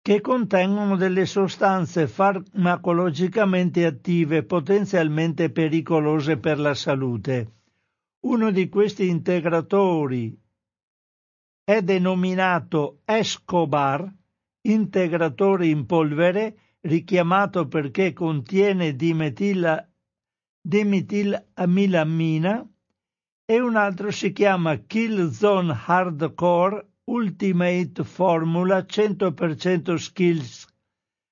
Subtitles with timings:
[0.00, 7.54] che contengono delle sostanze farmacologicamente attive potenzialmente pericolose per la salute.
[8.20, 10.40] Uno di questi integratori
[11.64, 14.08] è denominato Escobar,
[14.72, 19.86] integratore in polvere, richiamato perché contiene dimetila
[20.66, 22.68] dimetilamina
[23.48, 30.66] e un altro si chiama Killzone Hardcore Ultimate Formula 100% Skills.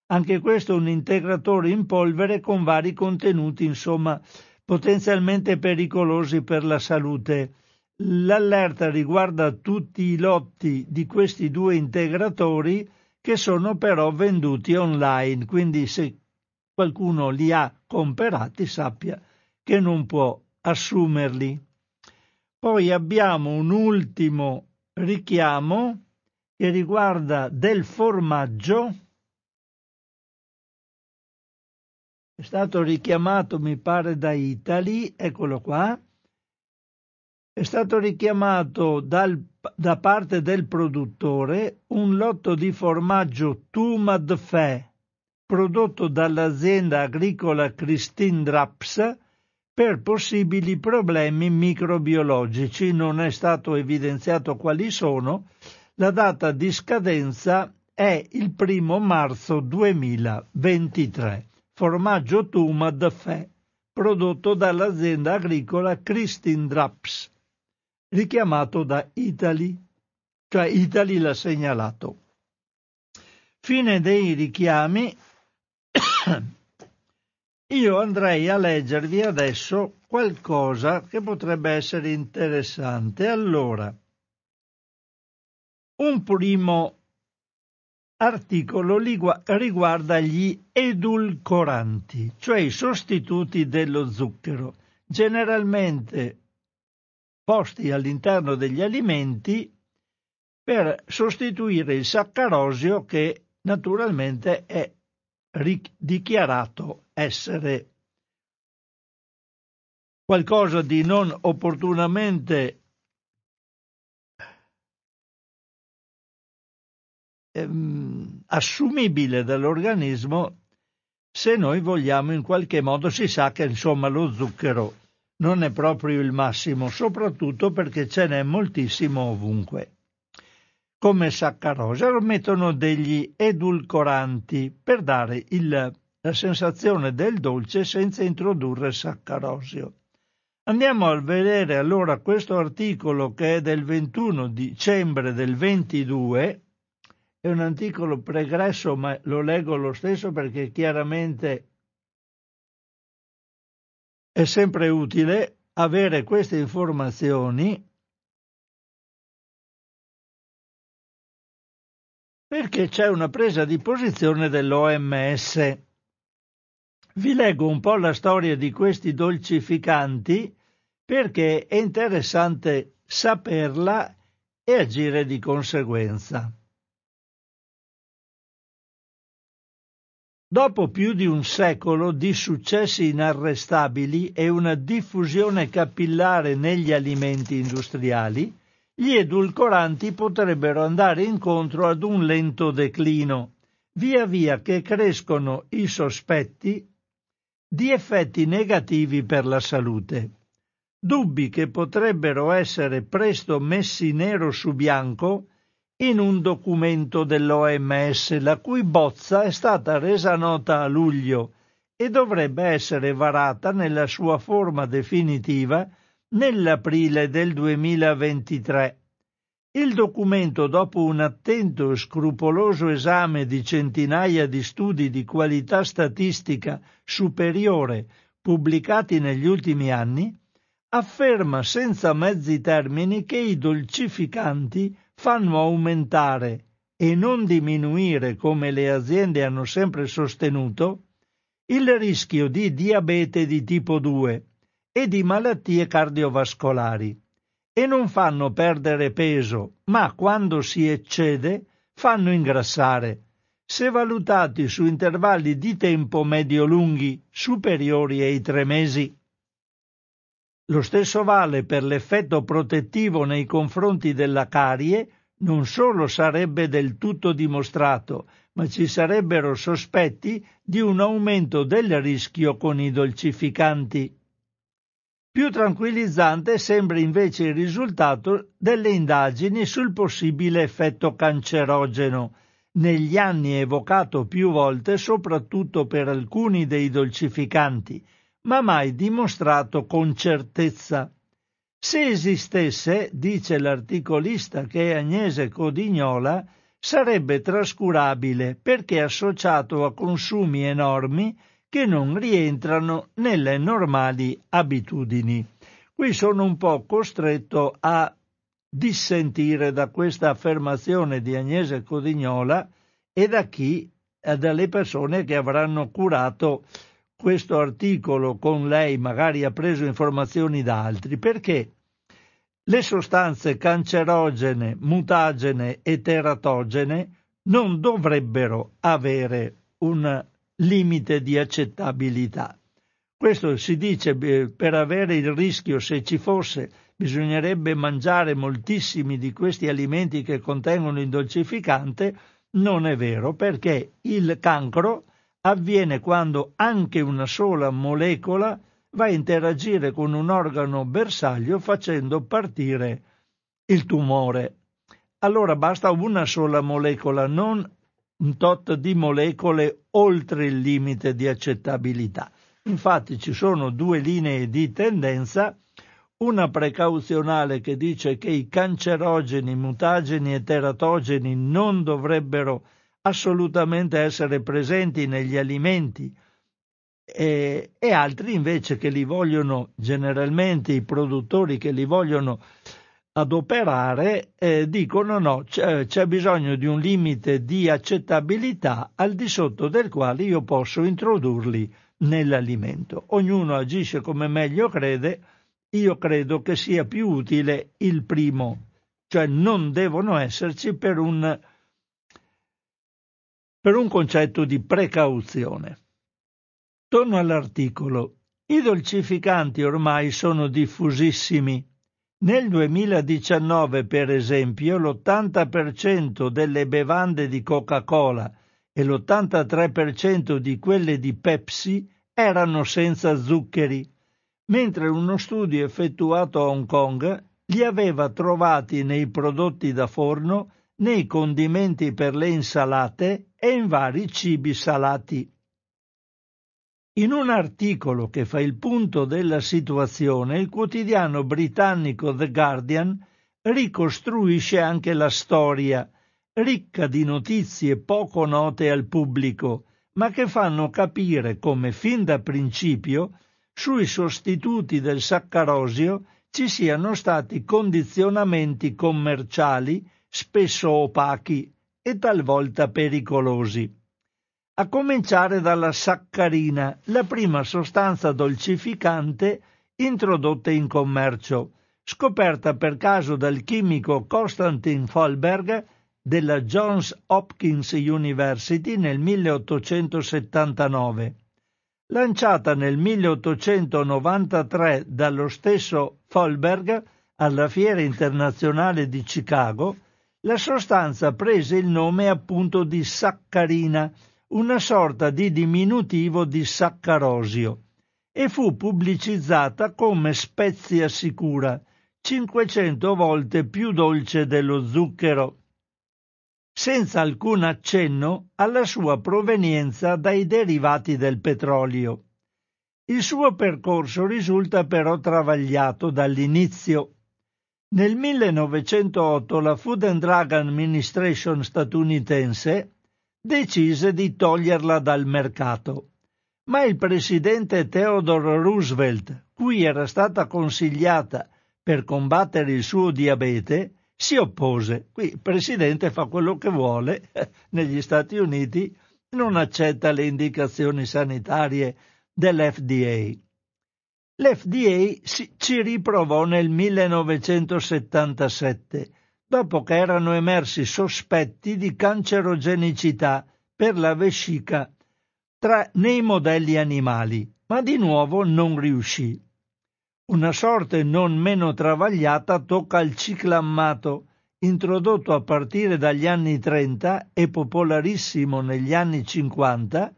[0.07, 4.21] Anche questo è un integratore in polvere con vari contenuti, insomma,
[4.65, 7.55] potenzialmente pericolosi per la salute.
[7.97, 12.89] L'allerta riguarda tutti i lotti di questi due integratori
[13.25, 16.21] che sono però venduti online, quindi se
[16.75, 19.19] qualcuno li ha comprati sappia
[19.63, 21.59] che non può assumerli.
[22.59, 26.05] Poi abbiamo un ultimo richiamo
[26.55, 28.95] che riguarda del formaggio.
[32.35, 35.99] È stato richiamato, mi pare, da Italy, eccolo qua.
[37.55, 39.43] È stato richiamato dal,
[39.75, 44.89] da parte del produttore un lotto di formaggio Tumad Fe
[45.47, 49.19] prodotto dall'azienda agricola Christine Draps
[49.75, 52.93] per possibili problemi microbiologici.
[52.93, 55.49] Non è stato evidenziato quali sono.
[55.97, 61.49] La data di scadenza è il primo marzo 2023.
[61.75, 63.51] Formaggio Tuma de Fe,
[63.93, 67.31] prodotto dall'azienda agricola Christine Draps,
[68.15, 69.77] richiamato da Italy,
[70.49, 72.19] cioè Italy l'ha segnalato.
[73.61, 75.17] Fine dei richiami
[77.67, 83.27] io andrei a leggervi adesso qualcosa che potrebbe essere interessante.
[83.27, 83.93] Allora,
[85.97, 86.99] un primo
[88.17, 96.44] articolo riguarda gli edulcoranti, cioè i sostituti dello zucchero, generalmente
[97.45, 99.71] posti all'interno degli alimenti
[100.63, 104.93] per sostituire il saccarosio che naturalmente è
[105.99, 107.91] dichiarato essere
[110.25, 112.81] qualcosa di non opportunamente
[117.53, 120.63] ehm, assumibile dall'organismo
[121.31, 125.03] se noi vogliamo in qualche modo si sa che insomma lo zucchero
[125.37, 129.95] non è proprio il massimo, soprattutto perché ce n'è moltissimo ovunque
[131.05, 139.93] come saccarosa, mettono degli edulcoranti per dare il, la sensazione del dolce senza introdurre saccarosio.
[140.63, 146.63] Andiamo a vedere allora questo articolo che è del 21 dicembre del 22,
[147.39, 151.73] è un articolo pregresso ma lo leggo lo stesso perché chiaramente
[154.37, 157.89] è sempre utile avere queste informazioni
[162.45, 165.79] perché c'è una presa di posizione dell'OMS.
[167.15, 170.53] Vi leggo un po' la storia di questi dolcificanti
[171.05, 174.17] perché è interessante saperla
[174.65, 176.53] e agire di conseguenza.
[180.55, 188.57] Dopo più di un secolo di successi inarrestabili e una diffusione capillare negli alimenti industriali,
[188.95, 193.55] gli edulcoranti potrebbero andare incontro ad un lento declino,
[193.95, 196.89] via via che crescono i sospetti
[197.69, 200.31] di effetti negativi per la salute.
[201.01, 205.49] Dubbi che potrebbero essere presto messi nero su bianco
[206.09, 211.55] in un documento dell'OMS, la cui bozza è stata resa nota a luglio
[211.97, 215.89] e dovrebbe essere varata nella sua forma definitiva
[216.35, 218.99] nell'aprile del 2023.
[219.77, 226.81] Il documento, dopo un attento e scrupoloso esame di centinaia di studi di qualità statistica
[227.03, 228.07] superiore
[228.41, 230.37] pubblicati negli ultimi anni,
[230.91, 236.65] afferma senza mezzi termini che i dolcificanti fanno aumentare
[236.97, 241.03] e non diminuire, come le aziende hanno sempre sostenuto,
[241.67, 244.47] il rischio di diabete di tipo 2
[244.93, 247.21] e di malattie cardiovascolari
[247.73, 253.23] e non fanno perdere peso, ma quando si eccede fanno ingrassare,
[253.65, 259.13] se valutati su intervalli di tempo medio-lunghi superiori ai tre mesi.
[260.69, 267.33] Lo stesso vale per l'effetto protettivo nei confronti della carie, non solo sarebbe del tutto
[267.33, 274.19] dimostrato, ma ci sarebbero sospetti di un aumento del rischio con i dolcificanti.
[275.31, 282.37] Più tranquillizzante sembra invece il risultato delle indagini sul possibile effetto cancerogeno,
[282.77, 288.03] negli anni evocato più volte soprattutto per alcuni dei dolcificanti,
[288.45, 291.11] ma mai dimostrato con certezza.
[291.79, 296.45] Se esistesse, dice l'articolista che è Agnese Codignola,
[296.79, 301.37] sarebbe trascurabile perché associato a consumi enormi
[301.69, 305.45] che non rientrano nelle normali abitudini.
[305.95, 308.15] Qui sono un po' costretto a
[308.69, 312.69] dissentire da questa affermazione di Agnese Codignola
[313.13, 316.65] e da chi, dalle persone che avranno curato
[317.25, 321.73] questo articolo con lei magari ha preso informazioni da altri, perché
[322.65, 327.09] le sostanze cancerogene, mutagene e teratogene
[327.45, 330.23] non dovrebbero avere un
[330.57, 332.59] limite di accettabilità.
[333.17, 339.67] Questo si dice per avere il rischio, se ci fosse, bisognerebbe mangiare moltissimi di questi
[339.67, 342.15] alimenti che contengono il dolcificante,
[342.57, 345.05] non è vero, perché il cancro
[345.47, 348.59] avviene quando anche una sola molecola
[348.93, 353.03] va a interagire con un organo bersaglio facendo partire
[353.67, 354.57] il tumore.
[355.19, 357.69] Allora basta una sola molecola, non
[358.17, 362.31] un tot di molecole oltre il limite di accettabilità.
[362.65, 365.59] Infatti ci sono due linee di tendenza,
[366.19, 372.65] una precauzionale che dice che i cancerogeni, mutageni e teratogeni non dovrebbero
[373.07, 376.13] assolutamente essere presenti negli alimenti
[377.05, 382.41] e, e, altri invece che li vogliono generalmente i produttori che li vogliono
[383.13, 389.69] adoperare eh, dicono no, c'è, c'è bisogno di un limite di accettabilità al di sotto
[389.69, 393.05] del quale io posso introdurli nell'alimento.
[393.09, 395.21] Ognuno agisce come meglio crede,
[395.71, 398.69] io credo che sia più utile il primo,
[399.07, 401.39] cioè non devono esserci per un
[403.65, 405.79] per un concetto di precauzione.
[406.87, 408.17] Torno all'articolo.
[408.45, 411.67] I dolcificanti ormai sono diffusissimi.
[412.25, 418.31] Nel 2019, per esempio, l'80% delle bevande di Coca-Cola
[418.71, 423.91] e l'83% di quelle di Pepsi erano senza zuccheri,
[424.53, 431.07] mentre uno studio effettuato a Hong Kong li aveva trovati nei prodotti da forno nei
[431.07, 435.31] condimenti per le insalate e in vari cibi salati.
[436.97, 443.07] In un articolo che fa il punto della situazione, il quotidiano britannico The Guardian
[443.43, 445.89] ricostruisce anche la storia,
[446.35, 453.19] ricca di notizie poco note al pubblico, ma che fanno capire come fin da principio
[453.53, 461.53] sui sostituti del saccarosio ci siano stati condizionamenti commerciali spesso opachi
[461.83, 463.69] e talvolta pericolosi.
[464.55, 469.43] A cominciare dalla saccarina, la prima sostanza dolcificante
[469.75, 475.65] introdotta in commercio, scoperta per caso dal chimico Konstantin Folberg
[476.01, 481.17] della Johns Hopkins University nel 1879.
[481.87, 486.85] Lanciata nel 1893 dallo stesso Folberg
[487.17, 489.79] alla Fiera internazionale di Chicago,
[490.25, 493.93] la sostanza prese il nome appunto di saccarina,
[494.29, 497.63] una sorta di diminutivo di saccarosio,
[498.11, 501.61] e fu pubblicizzata come spezia sicura,
[502.01, 505.39] 500 volte più dolce dello zucchero,
[506.57, 512.05] senza alcun accenno alla sua provenienza dai derivati del petrolio.
[512.87, 516.93] Il suo percorso risulta però travagliato dall'inizio.
[517.75, 522.75] Nel 1908 la Food and Drug Administration statunitense
[523.21, 525.89] decise di toglierla dal mercato,
[526.51, 531.29] ma il presidente Theodore Roosevelt, cui era stata consigliata
[531.61, 534.91] per combattere il suo diabete, si oppose.
[534.93, 537.11] Qui il presidente fa quello che vuole,
[537.51, 538.73] negli Stati Uniti
[539.17, 541.75] non accetta le indicazioni sanitarie
[542.13, 543.24] dell'FDA.
[544.17, 544.95] L'FDA
[545.37, 548.91] ci riprovò nel 1977,
[549.27, 554.73] dopo che erano emersi sospetti di cancerogenicità per la vescica
[555.37, 559.21] tra, nei modelli animali, ma di nuovo non riuscì.
[560.13, 564.07] Una sorte non meno travagliata tocca al ciclammato,
[564.39, 569.93] introdotto a partire dagli anni 30 e popolarissimo negli anni 50,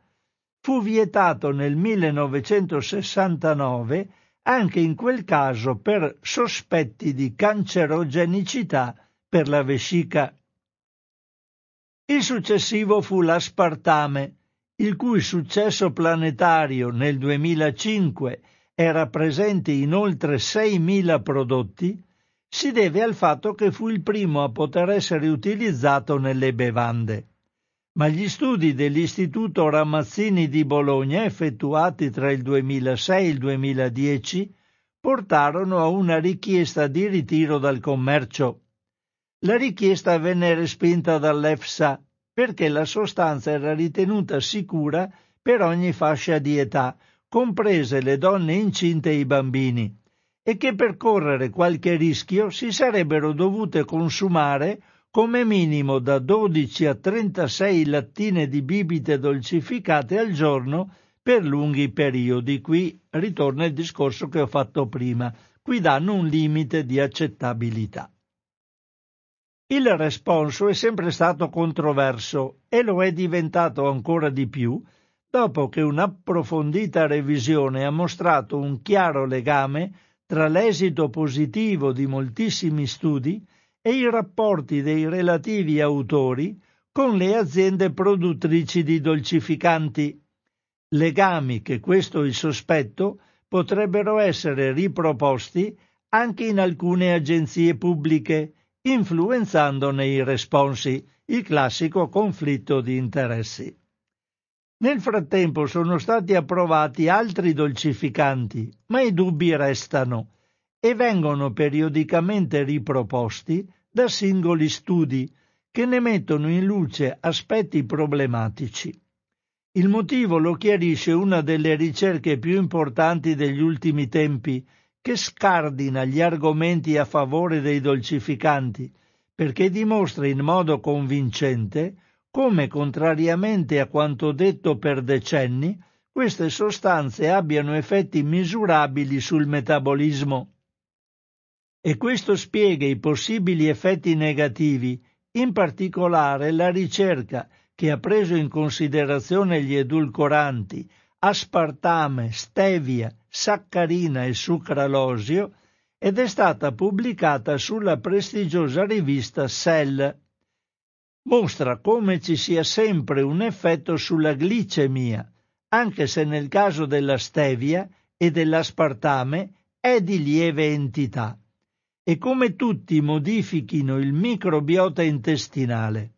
[0.66, 4.08] fu vietato nel 1969
[4.42, 8.96] anche in quel caso per sospetti di cancerogenicità
[9.28, 10.37] per la vescica.
[12.06, 14.38] Il successivo fu l'aspartame,
[14.78, 18.40] il cui successo planetario nel 2005
[18.75, 22.02] era presente in oltre 6.000 prodotti,
[22.49, 27.28] si deve al fatto che fu il primo a poter essere utilizzato nelle bevande
[27.97, 34.55] ma gli studi dell'Istituto Ramazzini di Bologna effettuati tra il 2006 e il 2010
[35.01, 38.61] portarono a una richiesta di ritiro dal commercio.
[39.47, 42.03] La richiesta venne respinta dall'EFSA
[42.35, 49.09] perché la sostanza era ritenuta sicura per ogni fascia di età, comprese le donne incinte
[49.09, 49.97] e i bambini,
[50.42, 54.83] e che per correre qualche rischio si sarebbero dovute consumare
[55.16, 62.61] come minimo da 12 a 36 lattine di bibite dolcificate al giorno per lunghi periodi.
[62.61, 65.35] Qui ritorna il discorso che ho fatto prima.
[65.62, 68.12] Qui danno un limite di accettabilità.
[69.68, 74.79] Il responso è sempre stato controverso e lo è diventato ancora di più
[75.31, 79.94] dopo che un'approfondita revisione ha mostrato un chiaro legame
[80.26, 83.42] tra l'esito positivo di moltissimi studi
[83.87, 90.20] e i rapporti dei relativi autori con le aziende produttrici di dolcificanti,
[90.88, 100.25] legami che questo il sospetto potrebbero essere riproposti anche in alcune agenzie pubbliche, influenzandone i
[100.25, 103.72] responsi, il classico conflitto di interessi.
[104.79, 110.33] Nel frattempo sono stati approvati altri dolcificanti, ma i dubbi restano
[110.81, 115.26] e vengono periodicamente riproposti da singoli studi
[115.70, 118.92] che ne mettono in luce aspetti problematici.
[119.72, 124.62] Il motivo lo chiarisce una delle ricerche più importanti degli ultimi tempi,
[125.00, 128.92] che scardina gli argomenti a favore dei dolcificanti,
[129.35, 131.94] perché dimostra in modo convincente
[132.30, 135.74] come, contrariamente a quanto detto per decenni,
[136.12, 140.56] queste sostanze abbiano effetti misurabili sul metabolismo
[141.87, 145.01] e questo spiega i possibili effetti negativi,
[145.38, 154.35] in particolare la ricerca che ha preso in considerazione gli edulcoranti aspartame, stevia, saccarina e
[154.35, 155.53] sucralosio
[155.96, 160.12] ed è stata pubblicata sulla prestigiosa rivista Cell.
[161.29, 165.25] Mostra come ci sia sempre un effetto sulla glicemia,
[165.68, 171.38] anche se nel caso della stevia e dell'aspartame è di lieve entità
[172.09, 176.12] e come tutti modifichino il microbiota intestinale.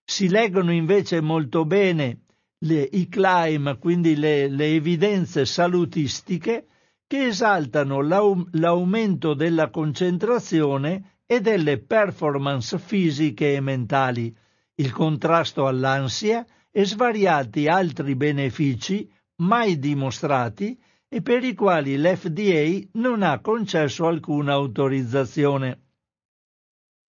[0.04, 2.24] Si leggono invece molto bene
[2.58, 6.66] le, i claim, quindi le, le evidenze salutistiche,
[7.06, 14.34] che esaltano l'aum- l'aumento della concentrazione e delle performance fisiche e mentali,
[14.74, 23.22] il contrasto all'ansia e svariati altri benefici mai dimostrati e per i quali l'FDA non
[23.22, 25.80] ha concesso alcuna autorizzazione.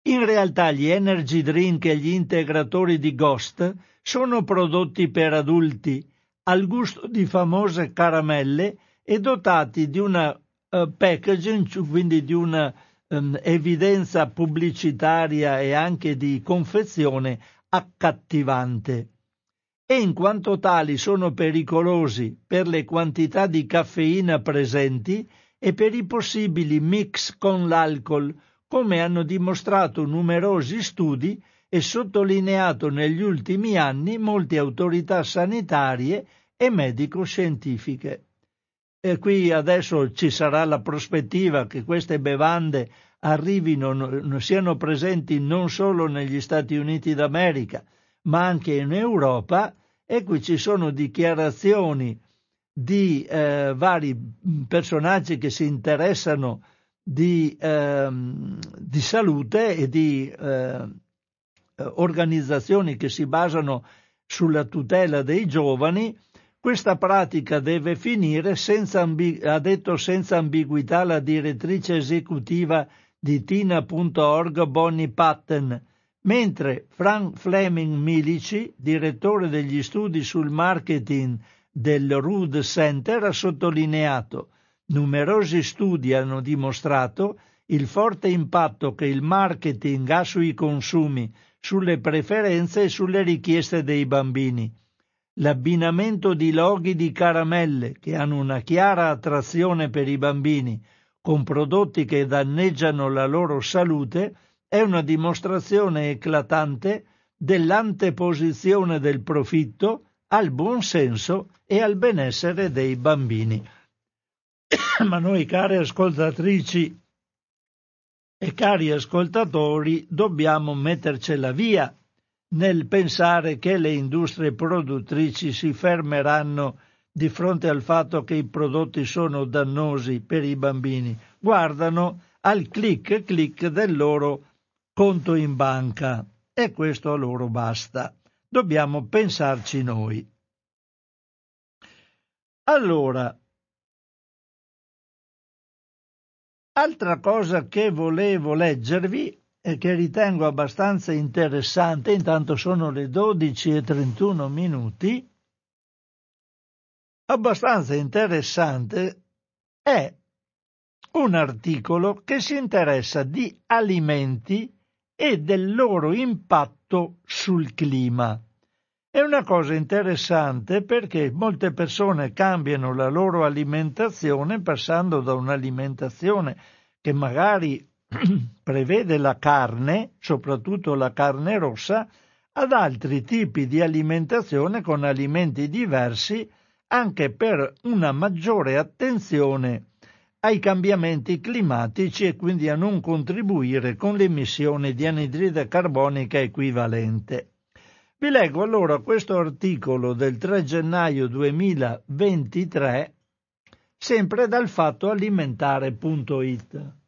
[0.04, 6.04] In realtà gli energy drink e gli integratori di Ghost sono prodotti per adulti,
[6.44, 12.74] al gusto di famose caramelle e dotati di una uh, packaging, quindi di una
[13.12, 19.08] um, evidenza pubblicitaria e anche di confezione accattivante.
[19.86, 26.04] E in quanto tali sono pericolosi per le quantità di caffeina presenti e per i
[26.04, 28.34] possibili mix con l'alcol,
[28.66, 38.26] come hanno dimostrato numerosi studi e sottolineato negli ultimi anni molte autorità sanitarie e medico-scientifiche.
[39.04, 42.88] E qui adesso ci sarà la prospettiva che queste bevande
[43.18, 47.82] arrivino, siano presenti non solo negli Stati Uniti d'America,
[48.28, 49.74] ma anche in Europa,
[50.06, 52.16] e qui ci sono dichiarazioni
[52.72, 54.16] di eh, vari
[54.68, 56.62] personaggi che si interessano
[57.02, 60.88] di, eh, di salute e di eh,
[61.74, 63.84] organizzazioni che si basano
[64.24, 66.16] sulla tutela dei giovani
[66.62, 68.54] questa pratica deve finire,
[68.92, 72.86] ambig- ha detto senza ambiguità la direttrice esecutiva
[73.18, 75.84] di Tina.org Bonnie Patten,
[76.20, 81.36] mentre Frank Fleming Milici, direttore degli studi sul marketing
[81.68, 84.50] del Rood Center, ha sottolineato
[84.92, 92.84] numerosi studi hanno dimostrato il forte impatto che il marketing ha sui consumi, sulle preferenze
[92.84, 94.72] e sulle richieste dei bambini
[95.36, 100.82] L'abbinamento di loghi di caramelle che hanno una chiara attrazione per i bambini
[101.22, 104.36] con prodotti che danneggiano la loro salute
[104.68, 113.62] è una dimostrazione eclatante dell'anteposizione del profitto al buon senso e al benessere dei bambini.
[115.06, 117.00] Ma noi, care ascoltatrici
[118.38, 121.96] E cari ascoltatori, dobbiamo mettercela via
[122.52, 126.78] nel pensare che le industrie produttrici si fermeranno
[127.10, 131.18] di fronte al fatto che i prodotti sono dannosi per i bambini.
[131.38, 134.46] Guardano al clic clic del loro
[134.92, 138.14] conto in banca e questo a loro basta.
[138.48, 140.26] Dobbiamo pensarci noi.
[142.64, 143.38] Allora,
[146.72, 154.48] altra cosa che volevo leggervi che ritengo abbastanza interessante, intanto sono le 12 e 31
[154.48, 155.30] minuti,
[157.26, 159.22] abbastanza interessante
[159.80, 160.12] è
[161.12, 164.76] un articolo che si interessa di alimenti
[165.14, 168.40] e del loro impatto sul clima.
[169.08, 176.56] È una cosa interessante perché molte persone cambiano la loro alimentazione passando da un'alimentazione
[177.00, 177.91] che magari
[178.62, 182.08] prevede la carne, soprattutto la carne rossa,
[182.52, 186.46] ad altri tipi di alimentazione con alimenti diversi
[186.88, 189.86] anche per una maggiore attenzione
[190.40, 197.52] ai cambiamenti climatici e quindi a non contribuire con l'emissione di anidride carbonica equivalente.
[198.18, 203.14] Vi leggo allora questo articolo del 3 gennaio 2023,
[203.96, 207.00] sempre dal fattoalimentare.it.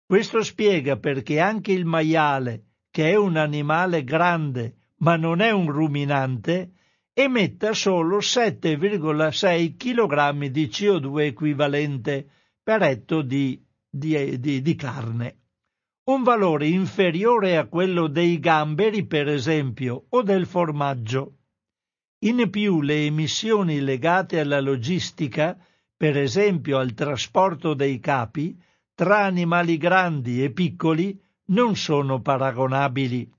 [0.06, 5.70] Questo spiega perché anche il maiale, che è un animale grande ma non è un
[5.70, 6.76] ruminante,
[7.12, 12.30] emetta solo 7,6 kg di CO2 equivalente
[12.64, 15.40] per etto di, di, di, di carne,
[16.06, 21.40] un valore inferiore a quello dei gamberi, per esempio, o del formaggio.
[22.26, 25.58] In più le emissioni legate alla logistica,
[25.98, 28.58] per esempio al trasporto dei capi,
[28.96, 33.30] tra animali grandi e piccoli, non sono paragonabili.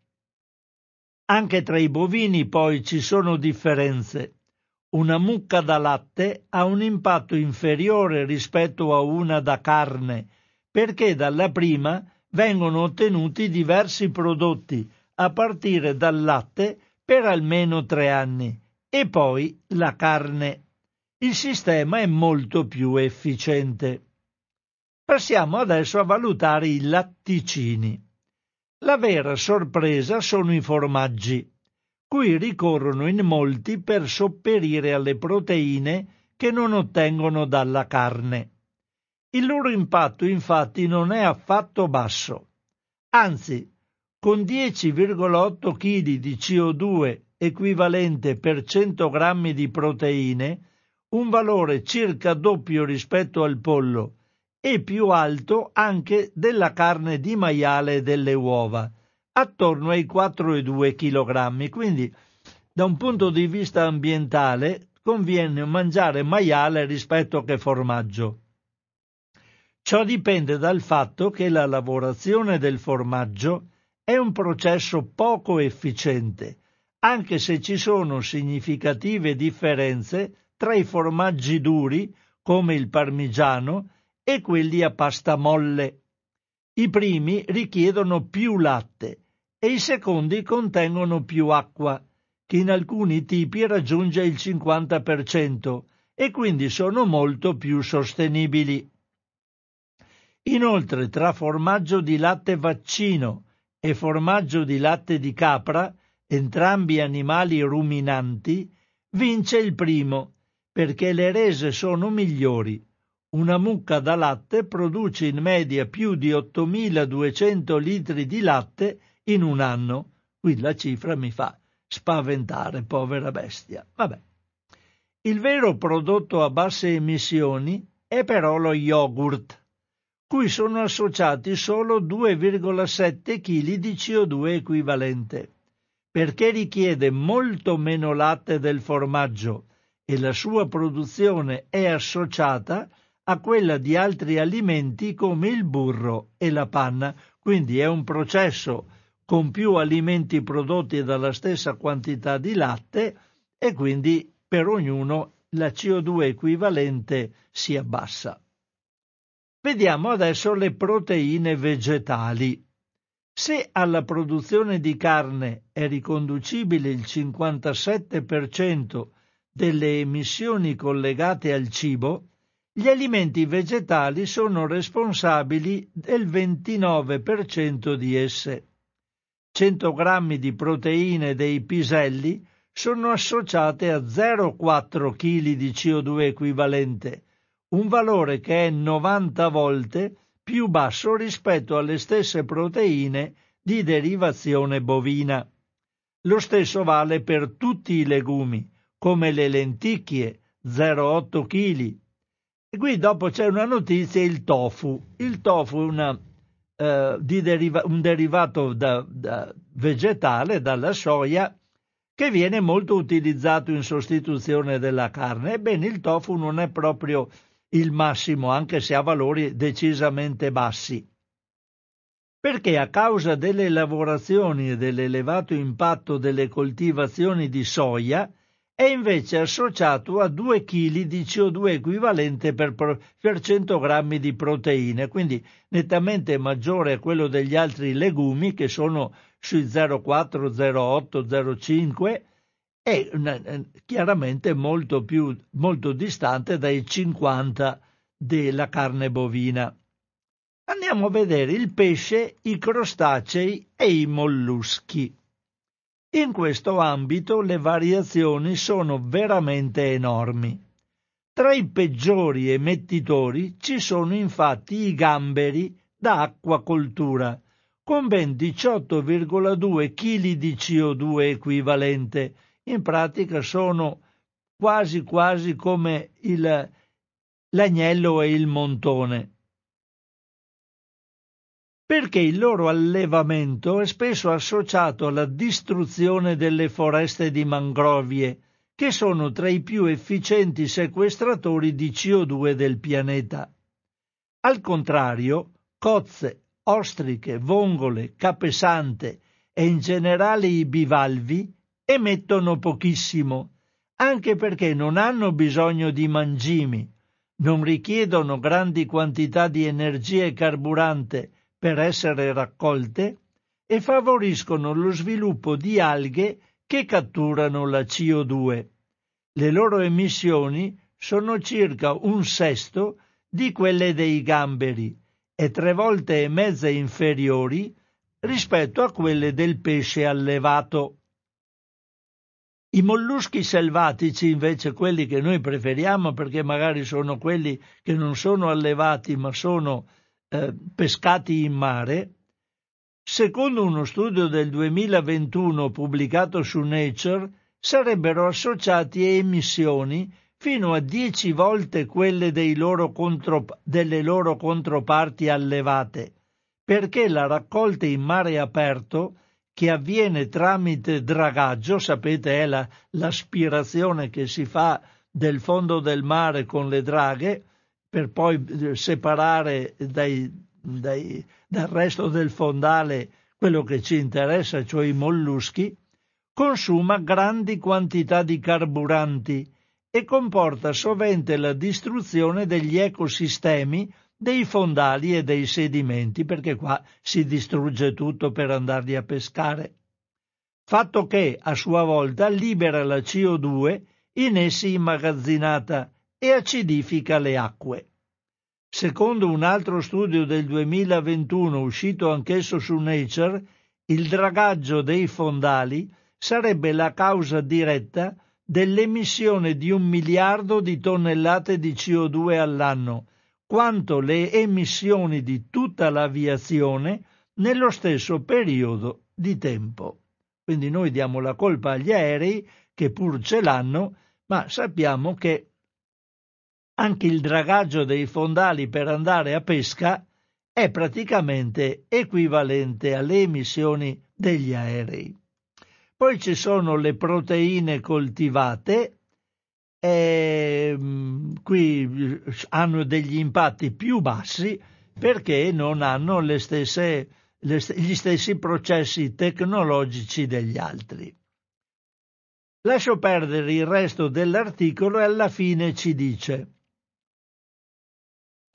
[1.27, 4.41] Anche tra i bovini poi ci sono differenze.
[4.91, 10.29] Una mucca da latte ha un impatto inferiore rispetto a una da carne,
[10.71, 18.61] perché dalla prima vengono ottenuti diversi prodotti a partire dal latte per almeno tre anni
[18.95, 20.67] e poi la carne.
[21.19, 24.05] Il sistema è molto più efficiente.
[25.05, 28.01] Passiamo adesso a valutare i latticini.
[28.85, 31.53] La vera sorpresa sono i formaggi,
[32.07, 38.51] cui ricorrono in molti per sopperire alle proteine che non ottengono dalla carne.
[39.31, 42.51] Il loro impatto infatti non è affatto basso.
[43.09, 43.69] Anzi,
[44.21, 50.61] con 10,8 kg di CO2 equivalente per 100 grammi di proteine,
[51.11, 54.17] un valore circa doppio rispetto al pollo
[54.61, 58.91] e più alto anche della carne di maiale e delle uova,
[59.33, 61.69] attorno ai 4,2 kg.
[61.69, 62.13] Quindi,
[62.73, 68.39] da un punto di vista ambientale, conviene mangiare maiale rispetto che formaggio.
[69.83, 73.69] Ciò dipende dal fatto che la lavorazione del formaggio
[74.03, 76.61] è un processo poco efficiente,
[77.05, 83.91] anche se ci sono significative differenze tra i formaggi duri, come il parmigiano,
[84.23, 86.01] e quelli a pasta molle.
[86.73, 89.25] I primi richiedono più latte
[89.59, 92.03] e i secondi contengono più acqua,
[92.47, 95.83] che in alcuni tipi raggiunge il 50%
[96.15, 98.91] e quindi sono molto più sostenibili.
[100.45, 103.45] Inoltre, tra formaggio di latte vaccino
[103.79, 105.95] e formaggio di latte di capra,
[106.27, 108.71] entrambi animali ruminanti,
[109.11, 110.35] vince il primo,
[110.73, 112.85] perché le rese sono migliori.
[113.31, 119.61] Una mucca da latte produce in media più di 8200 litri di latte in un
[119.61, 120.11] anno.
[120.39, 123.87] Qui la cifra mi fa spaventare, povera bestia.
[123.95, 124.21] Vabbè.
[125.23, 129.63] Il vero prodotto a basse emissioni è però lo yogurt
[130.35, 135.53] cui sono associati solo 2,7 kg di CO2 equivalente,
[136.15, 139.65] perché richiede molto meno latte del formaggio
[140.05, 142.89] e la sua produzione è associata
[143.25, 148.91] a quella di altri alimenti come il burro e la panna, quindi è un processo
[149.25, 153.19] con più alimenti prodotti dalla stessa quantità di latte
[153.59, 158.41] e quindi per ognuno la CO2 equivalente si abbassa.
[159.61, 162.65] Vediamo adesso le proteine vegetali.
[163.37, 169.09] Se alla produzione di carne è riconducibile il 57%
[169.51, 172.29] delle emissioni collegate al cibo,
[172.73, 178.69] gli alimenti vegetali sono responsabili del 29% di esse.
[179.51, 187.25] 100 grammi di proteine dei piselli sono associate a 0,4 kg di CO2 equivalente,
[187.71, 195.45] un valore che è 90 volte più basso rispetto alle stesse proteine di derivazione bovina.
[196.27, 201.99] Lo stesso vale per tutti i legumi, come le lenticchie, 0,8 kg.
[202.69, 205.15] E qui dopo c'è una notizia, il tofu.
[205.17, 206.21] Il tofu è una,
[206.77, 211.57] eh, deriva- un derivato da, da vegetale, dalla soia,
[212.15, 215.55] che viene molto utilizzato in sostituzione della carne.
[215.55, 217.29] Ebbene, il tofu non è proprio
[217.75, 221.07] il massimo anche se ha valori decisamente bassi.
[222.39, 228.31] Perché a causa delle lavorazioni e dell'elevato impatto delle coltivazioni di soia
[228.77, 232.99] è invece associato a 2 kg di CO2 equivalente per
[233.41, 239.65] 100 grammi di proteine, quindi nettamente maggiore a quello degli altri legumi che sono sui
[239.65, 242.23] 0,4, 0,8, 0,5
[242.87, 243.09] è
[243.87, 247.81] chiaramente molto più molto distante dai 50
[248.15, 249.75] della carne bovina.
[250.67, 255.17] Andiamo a vedere il pesce, i crostacei e i molluschi.
[256.17, 260.63] In questo ambito le variazioni sono veramente enormi.
[261.33, 267.41] Tra i peggiori emettitori ci sono infatti i gamberi da acquacoltura,
[267.83, 272.35] con ben 18,2 kg di CO2 equivalente,
[272.65, 274.01] in pratica sono
[274.57, 276.71] quasi quasi come il,
[277.51, 279.33] l'agnello e il montone.
[281.85, 288.41] Perché il loro allevamento è spesso associato alla distruzione delle foreste di mangrovie,
[288.75, 293.53] che sono tra i più efficienti sequestratori di CO2 del pianeta.
[294.41, 299.21] Al contrario, cozze, ostriche, vongole, capesante
[299.53, 301.55] e in generale i bivalvi
[301.85, 303.51] emettono pochissimo,
[303.97, 306.91] anche perché non hanno bisogno di mangimi,
[307.37, 313.19] non richiedono grandi quantità di energia e carburante per essere raccolte
[313.67, 318.67] e favoriscono lo sviluppo di alghe che catturano la CO2.
[319.33, 324.97] Le loro emissioni sono circa un sesto di quelle dei gamberi
[325.35, 327.75] e tre volte e mezza inferiori
[328.21, 330.99] rispetto a quelle del pesce allevato.
[332.75, 338.51] I molluschi selvatici, invece, quelli che noi preferiamo perché magari sono quelli che non sono
[338.51, 339.87] allevati ma sono
[340.29, 342.15] eh, pescati in mare,
[343.01, 351.31] secondo uno studio del 2021 pubblicato su Nature, sarebbero associati a emissioni fino a dieci
[351.31, 356.13] volte quelle loro contro, delle loro controparti allevate,
[356.65, 359.15] perché la raccolta in mare aperto,
[359.55, 366.45] che avviene tramite dragaggio, sapete è la, l'aspirazione che si fa del fondo del mare
[366.45, 367.45] con le draghe,
[367.89, 370.29] per poi eh, separare dai,
[370.61, 375.75] dai, dal resto del fondale quello che ci interessa, cioè i molluschi,
[376.33, 379.49] consuma grandi quantità di carburanti
[379.89, 383.89] e comporta sovente la distruzione degli ecosistemi
[384.25, 389.75] dei fondali e dei sedimenti, perché qua si distrugge tutto per andarli a pescare.
[390.65, 393.83] Fatto che, a sua volta, libera la CO2
[394.15, 397.89] in essi immagazzinata e acidifica le acque.
[398.71, 403.45] Secondo un altro studio del 2021 uscito anch'esso su Nature,
[403.87, 411.73] il dragaggio dei fondali sarebbe la causa diretta dell'emissione di un miliardo di tonnellate di
[411.73, 413.09] CO2 all'anno,
[413.47, 420.01] quanto le emissioni di tutta l'aviazione nello stesso periodo di tempo.
[420.43, 425.51] Quindi noi diamo la colpa agli aerei che pur ce l'hanno, ma sappiamo che
[426.77, 430.05] anche il dragaggio dei fondali per andare a pesca
[430.53, 435.17] è praticamente equivalente alle emissioni degli aerei.
[435.97, 438.99] Poi ci sono le proteine coltivate,
[439.85, 444.59] e, mm, qui hanno degli impatti più bassi
[444.99, 447.09] perché non hanno le stesse,
[447.41, 451.15] le, gli stessi processi tecnologici degli altri.
[452.63, 456.49] Lascio perdere il resto dell'articolo e alla fine ci dice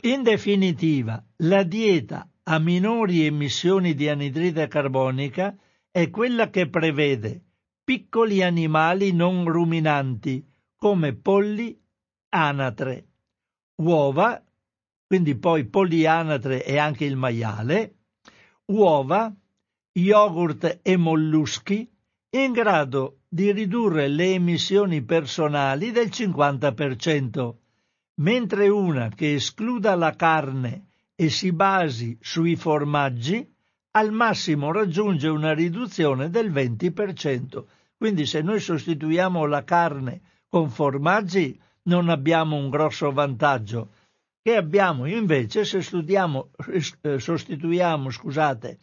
[0.01, 5.53] in definitiva, la dieta a minori emissioni di anidride carbonica
[5.91, 7.43] è quella che prevede
[7.83, 10.48] piccoli animali non ruminanti
[10.79, 11.77] come polli,
[12.29, 13.07] anatre,
[13.75, 14.41] uova,
[15.05, 17.95] quindi poi polianatre e anche il maiale,
[18.67, 19.33] uova,
[19.91, 21.91] yogurt e molluschi
[22.31, 27.55] in grado di ridurre le emissioni personali del 50%,
[28.21, 33.45] mentre una che escluda la carne e si basi sui formaggi
[33.91, 37.65] al massimo raggiunge una riduzione del 20%.
[37.97, 43.89] Quindi se noi sostituiamo la carne con formaggi non abbiamo un grosso vantaggio.
[44.41, 46.49] Che abbiamo invece se studiamo,
[47.01, 48.79] eh, sostituiamo scusate,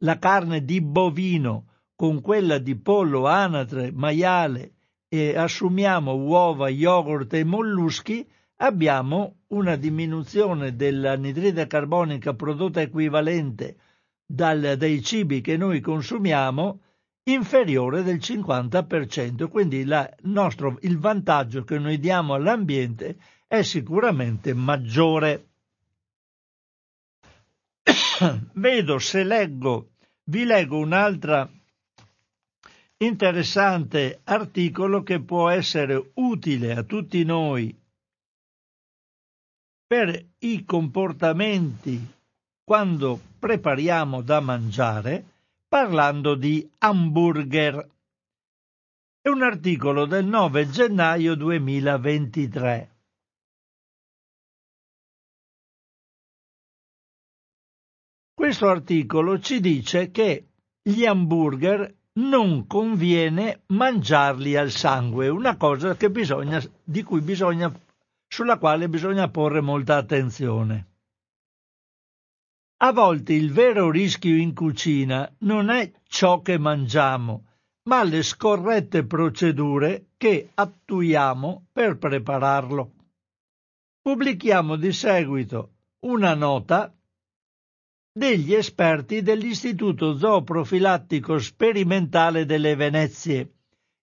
[0.00, 4.72] la carne di bovino con quella di pollo, anatre, maiale
[5.08, 13.76] e assumiamo uova, yogurt e molluschi, abbiamo una diminuzione dell'anidride carbonica prodotta equivalente
[14.26, 16.80] dal, dai cibi che noi consumiamo
[17.28, 19.84] inferiore del 50%, quindi
[20.22, 25.48] nostro, il vantaggio che noi diamo all'ambiente è sicuramente maggiore.
[28.54, 29.90] Vedo se leggo,
[30.24, 31.50] vi leggo un altro
[32.98, 37.76] interessante articolo che può essere utile a tutti noi
[39.86, 42.14] per i comportamenti
[42.64, 45.34] quando prepariamo da mangiare
[45.68, 47.90] parlando di hamburger.
[49.20, 52.94] È un articolo del 9 gennaio 2023.
[58.32, 60.48] Questo articolo ci dice che
[60.80, 67.72] gli hamburger non conviene mangiarli al sangue, una cosa bisogna, di cui bisogna,
[68.28, 70.95] sulla quale bisogna porre molta attenzione.
[72.78, 77.46] A volte il vero rischio in cucina non è ciò che mangiamo,
[77.88, 82.92] ma le scorrette procedure che attuiamo per prepararlo.
[84.02, 85.70] Pubblichiamo di seguito
[86.00, 86.94] una nota
[88.12, 93.54] degli esperti dell'Istituto Zooprofilattico Sperimentale delle Venezie,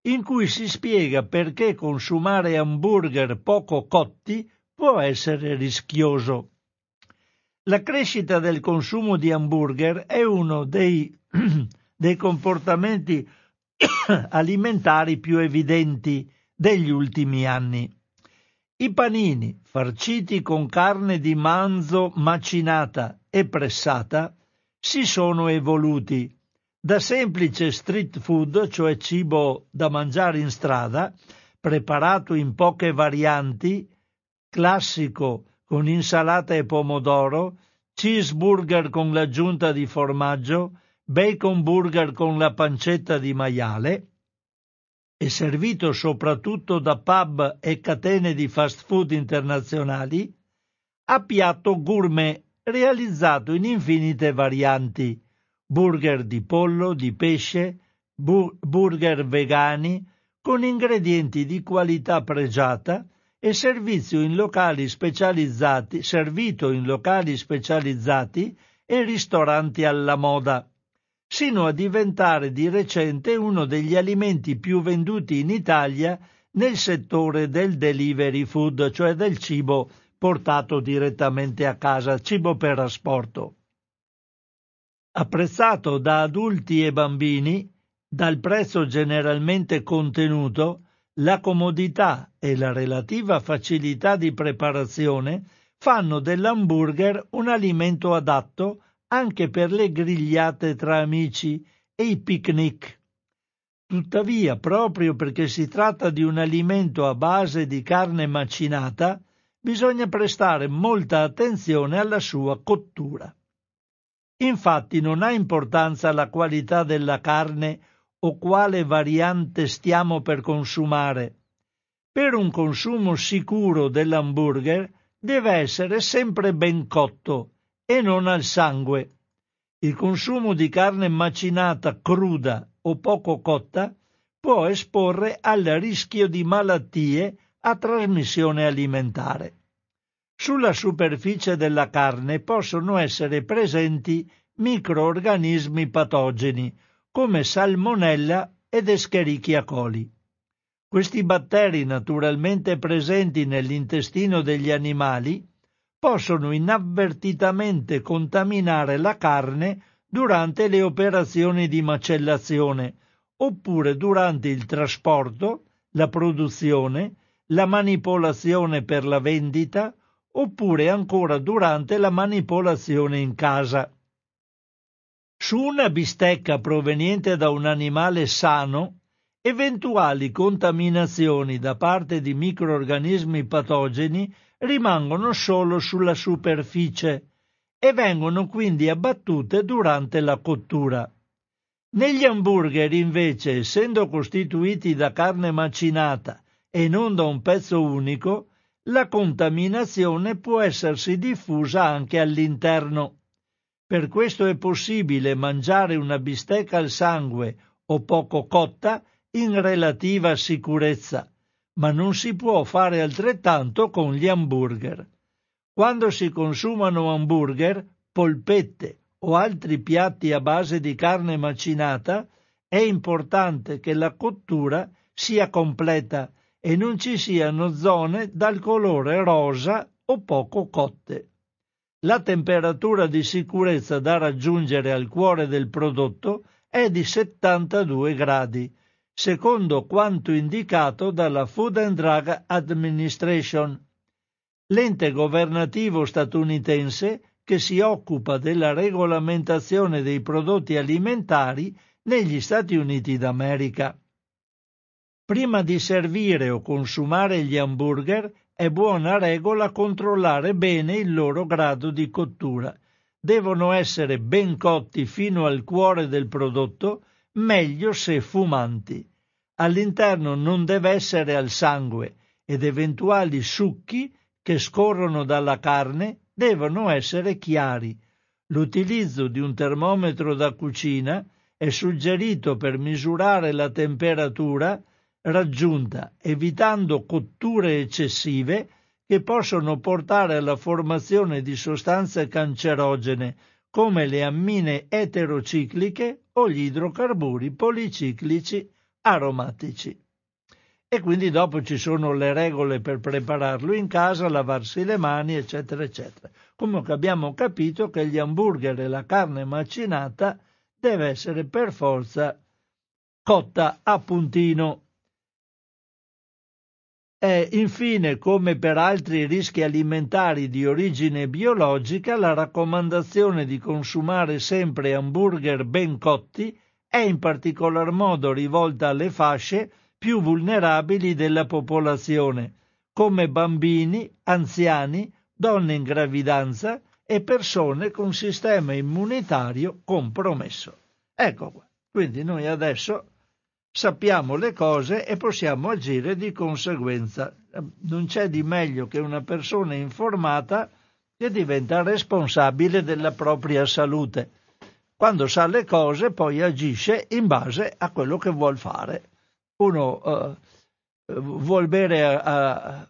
[0.07, 6.52] in cui si spiega perché consumare hamburger poco cotti può essere rischioso.
[7.67, 11.17] La crescita del consumo di hamburger è uno dei,
[11.95, 13.25] dei comportamenti
[14.29, 17.89] alimentari più evidenti degli ultimi anni.
[18.75, 24.35] I panini, farciti con carne di manzo macinata e pressata,
[24.77, 26.37] si sono evoluti
[26.81, 31.13] Da semplice street food, cioè cibo da mangiare in strada,
[31.61, 33.89] preparato in poche varianti,
[34.49, 37.57] classico con insalata e pomodoro,
[37.95, 44.09] cheeseburger con l'aggiunta di formaggio, bacon burger con la pancetta di maiale,
[45.17, 50.31] è servito soprattutto da pub e catene di fast food internazionali,
[51.05, 55.19] a piatto gourmet realizzato in infinite varianti,
[55.65, 57.79] burger di pollo, di pesce,
[58.13, 60.07] bu- burger vegani,
[60.39, 63.03] con ingredienti di qualità pregiata
[63.45, 70.65] e servizio in locali specializzati, servito in locali specializzati e ristoranti alla moda,
[71.27, 76.17] sino a diventare di recente uno degli alimenti più venduti in Italia
[76.51, 83.55] nel settore del delivery food, cioè del cibo portato direttamente a casa, cibo per asporto.
[85.17, 87.69] Apprezzato da adulti e bambini,
[88.07, 90.83] dal prezzo generalmente contenuto,
[91.17, 95.43] la comodità e la relativa facilità di preparazione
[95.77, 102.99] fanno dell'hamburger un alimento adatto anche per le grigliate tra amici e i picnic.
[103.85, 109.21] Tuttavia, proprio perché si tratta di un alimento a base di carne macinata,
[109.59, 113.31] bisogna prestare molta attenzione alla sua cottura.
[114.37, 117.79] Infatti non ha importanza la qualità della carne
[118.25, 121.41] o quale variante stiamo per consumare.
[122.11, 127.51] Per un consumo sicuro dell'hamburger deve essere sempre ben cotto
[127.85, 129.15] e non al sangue.
[129.79, 133.93] Il consumo di carne macinata cruda o poco cotta
[134.39, 139.57] può esporre al rischio di malattie a trasmissione alimentare.
[140.35, 146.73] Sulla superficie della carne possono essere presenti microorganismi patogeni
[147.13, 150.11] come salmonella ed escherichia coli.
[150.87, 155.47] Questi batteri naturalmente presenti nell'intestino degli animali
[155.99, 162.95] possono inavvertitamente contaminare la carne durante le operazioni di macellazione
[163.37, 167.13] oppure durante il trasporto, la produzione,
[167.49, 169.93] la manipolazione per la vendita
[170.31, 173.87] oppure ancora durante la manipolazione in casa.
[175.45, 178.99] Su una bistecca proveniente da un animale sano,
[179.41, 187.31] eventuali contaminazioni da parte di microorganismi patogeni rimangono solo sulla superficie
[187.77, 191.13] e vengono quindi abbattute durante la cottura.
[191.97, 198.47] Negli hamburger, invece, essendo costituiti da carne macinata e non da un pezzo unico,
[198.83, 203.17] la contaminazione può essersi diffusa anche all'interno.
[203.93, 209.03] Per questo è possibile mangiare una bistecca al sangue o poco cotta
[209.37, 211.31] in relativa sicurezza,
[211.73, 215.07] ma non si può fare altrettanto con gli hamburger.
[215.71, 222.27] Quando si consumano hamburger, polpette o altri piatti a base di carne macinata,
[222.67, 229.87] è importante che la cottura sia completa e non ci siano zone dal colore rosa
[230.05, 231.32] o poco cotte.
[232.05, 238.69] La temperatura di sicurezza da raggiungere al cuore del prodotto è di 72 gradi,
[239.13, 243.87] secondo quanto indicato dalla Food and Drug Administration,
[244.73, 251.73] l'ente governativo statunitense che si occupa della regolamentazione dei prodotti alimentari
[252.03, 253.97] negli Stati Uniti d'America.
[255.23, 261.89] Prima di servire o consumare gli hamburger è buona regola controllare bene il loro grado
[261.89, 262.75] di cottura.
[263.19, 269.03] Devono essere ben cotti fino al cuore del prodotto, meglio se fumanti.
[269.55, 277.39] All'interno non deve essere al sangue ed eventuali succhi che scorrono dalla carne devono essere
[277.39, 277.97] chiari.
[278.47, 281.25] L'utilizzo di un termometro da cucina
[281.57, 284.79] è suggerito per misurare la temperatura
[285.23, 288.69] raggiunta, evitando cotture eccessive
[289.05, 293.35] che possono portare alla formazione di sostanze cancerogene
[293.69, 298.69] come le ammine eterocicliche o gli idrocarburi policiclici
[299.01, 299.99] aromatici.
[300.87, 305.83] E quindi dopo ci sono le regole per prepararlo in casa, lavarsi le mani, eccetera,
[305.83, 306.29] eccetera.
[306.55, 310.37] Comunque abbiamo capito che gli hamburger e la carne macinata
[310.75, 312.39] deve essere per forza
[313.23, 314.82] cotta a puntino.
[317.25, 324.93] E infine, come per altri rischi alimentari di origine biologica, la raccomandazione di consumare sempre
[324.93, 326.53] hamburger ben cotti
[326.85, 332.55] è in particolar modo rivolta alle fasce più vulnerabili della popolazione,
[332.91, 340.77] come bambini, anziani, donne in gravidanza e persone con sistema immunitario compromesso.
[341.15, 341.65] Ecco qua.
[341.89, 343.12] Quindi noi adesso
[343.75, 347.35] sappiamo le cose e possiamo agire di conseguenza.
[347.81, 350.69] Non c'è di meglio che una persona informata
[351.17, 354.29] che diventa responsabile della propria salute.
[354.95, 359.09] Quando sa le cose poi agisce in base a quello che vuol fare.
[359.57, 362.87] Uno uh, vuol bere uh,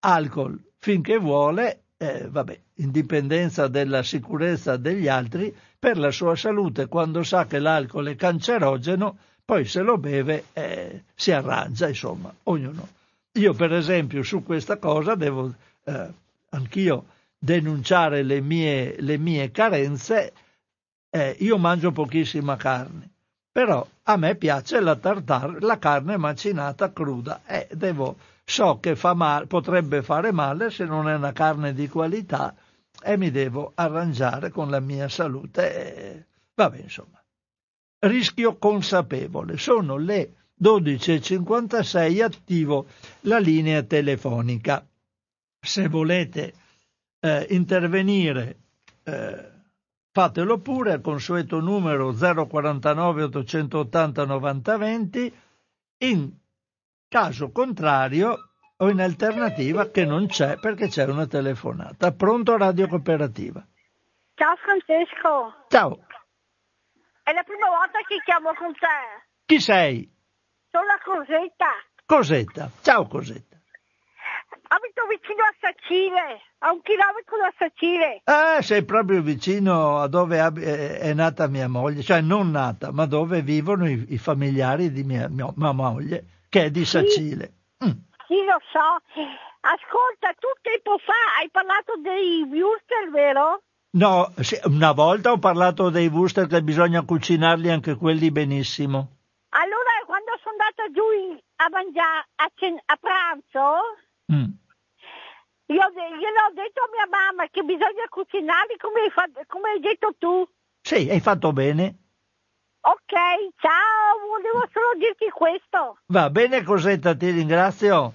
[0.00, 7.22] alcol finché vuole, eh, vabbè, indipendenza della sicurezza degli altri, per la sua salute quando
[7.22, 9.18] sa che l'alcol è cancerogeno,
[9.52, 12.88] poi se lo beve eh, si arrangia, insomma, ognuno.
[13.32, 15.52] Io per esempio su questa cosa devo
[15.84, 16.08] eh,
[16.48, 17.04] anch'io
[17.38, 20.32] denunciare le mie, le mie carenze,
[21.10, 23.10] eh, io mangio pochissima carne,
[23.52, 29.12] però a me piace la tartare, la carne macinata cruda e devo, so che fa
[29.12, 32.54] male, potrebbe fare male se non è una carne di qualità
[33.02, 35.74] e mi devo arrangiare con la mia salute.
[35.74, 37.21] E, vabbè, insomma.
[38.04, 39.56] Rischio consapevole.
[39.56, 42.86] Sono le 12.56 attivo
[43.22, 44.84] la linea telefonica.
[45.60, 46.52] Se volete
[47.20, 48.56] eh, intervenire,
[49.04, 49.50] eh,
[50.10, 55.34] fatelo pure al consueto numero 049 880 9020.
[55.98, 56.32] In
[57.06, 62.12] caso contrario, o in alternativa che non c'è perché c'è una telefonata.
[62.12, 63.64] Pronto Radio Cooperativa.
[64.34, 65.66] Ciao Francesco.
[65.68, 66.06] Ciao.
[67.24, 69.30] È la prima volta che chiamo con te.
[69.46, 70.10] Chi sei?
[70.70, 71.70] Sono la Cosetta.
[72.04, 72.68] Cosetta.
[72.82, 73.56] Ciao Cosetta.
[74.68, 78.22] Abito vicino a Sacile, a un chilometro da Sacile.
[78.24, 80.38] Eh, sei proprio vicino a dove
[80.98, 85.28] è nata mia moglie, cioè non nata, ma dove vivono i, i familiari di mia,
[85.28, 87.52] mia, mia, moglie, che è di Sacile.
[87.78, 87.86] Sì.
[87.86, 87.90] Mm.
[88.26, 89.00] Sì, lo so.
[89.60, 93.62] Ascolta, tu tempo fa hai parlato dei Wurster, vero?
[93.94, 94.32] No,
[94.64, 99.18] una volta ho parlato dei Wurster che bisogna cucinarli anche quelli benissimo.
[99.50, 101.02] Allora, quando sono andata giù
[101.56, 104.00] a mangiare a, cen- a pranzo,
[104.32, 104.50] mm.
[105.66, 110.14] io gliel'ho detto a mia mamma che bisogna cucinarli come hai, fatto, come hai detto
[110.16, 110.48] tu.
[110.80, 111.96] Sì, hai fatto bene.
[112.80, 113.12] Ok,
[113.60, 115.98] ciao, volevo solo dirti questo.
[116.06, 118.14] Va bene Cosetta, ti ringrazio.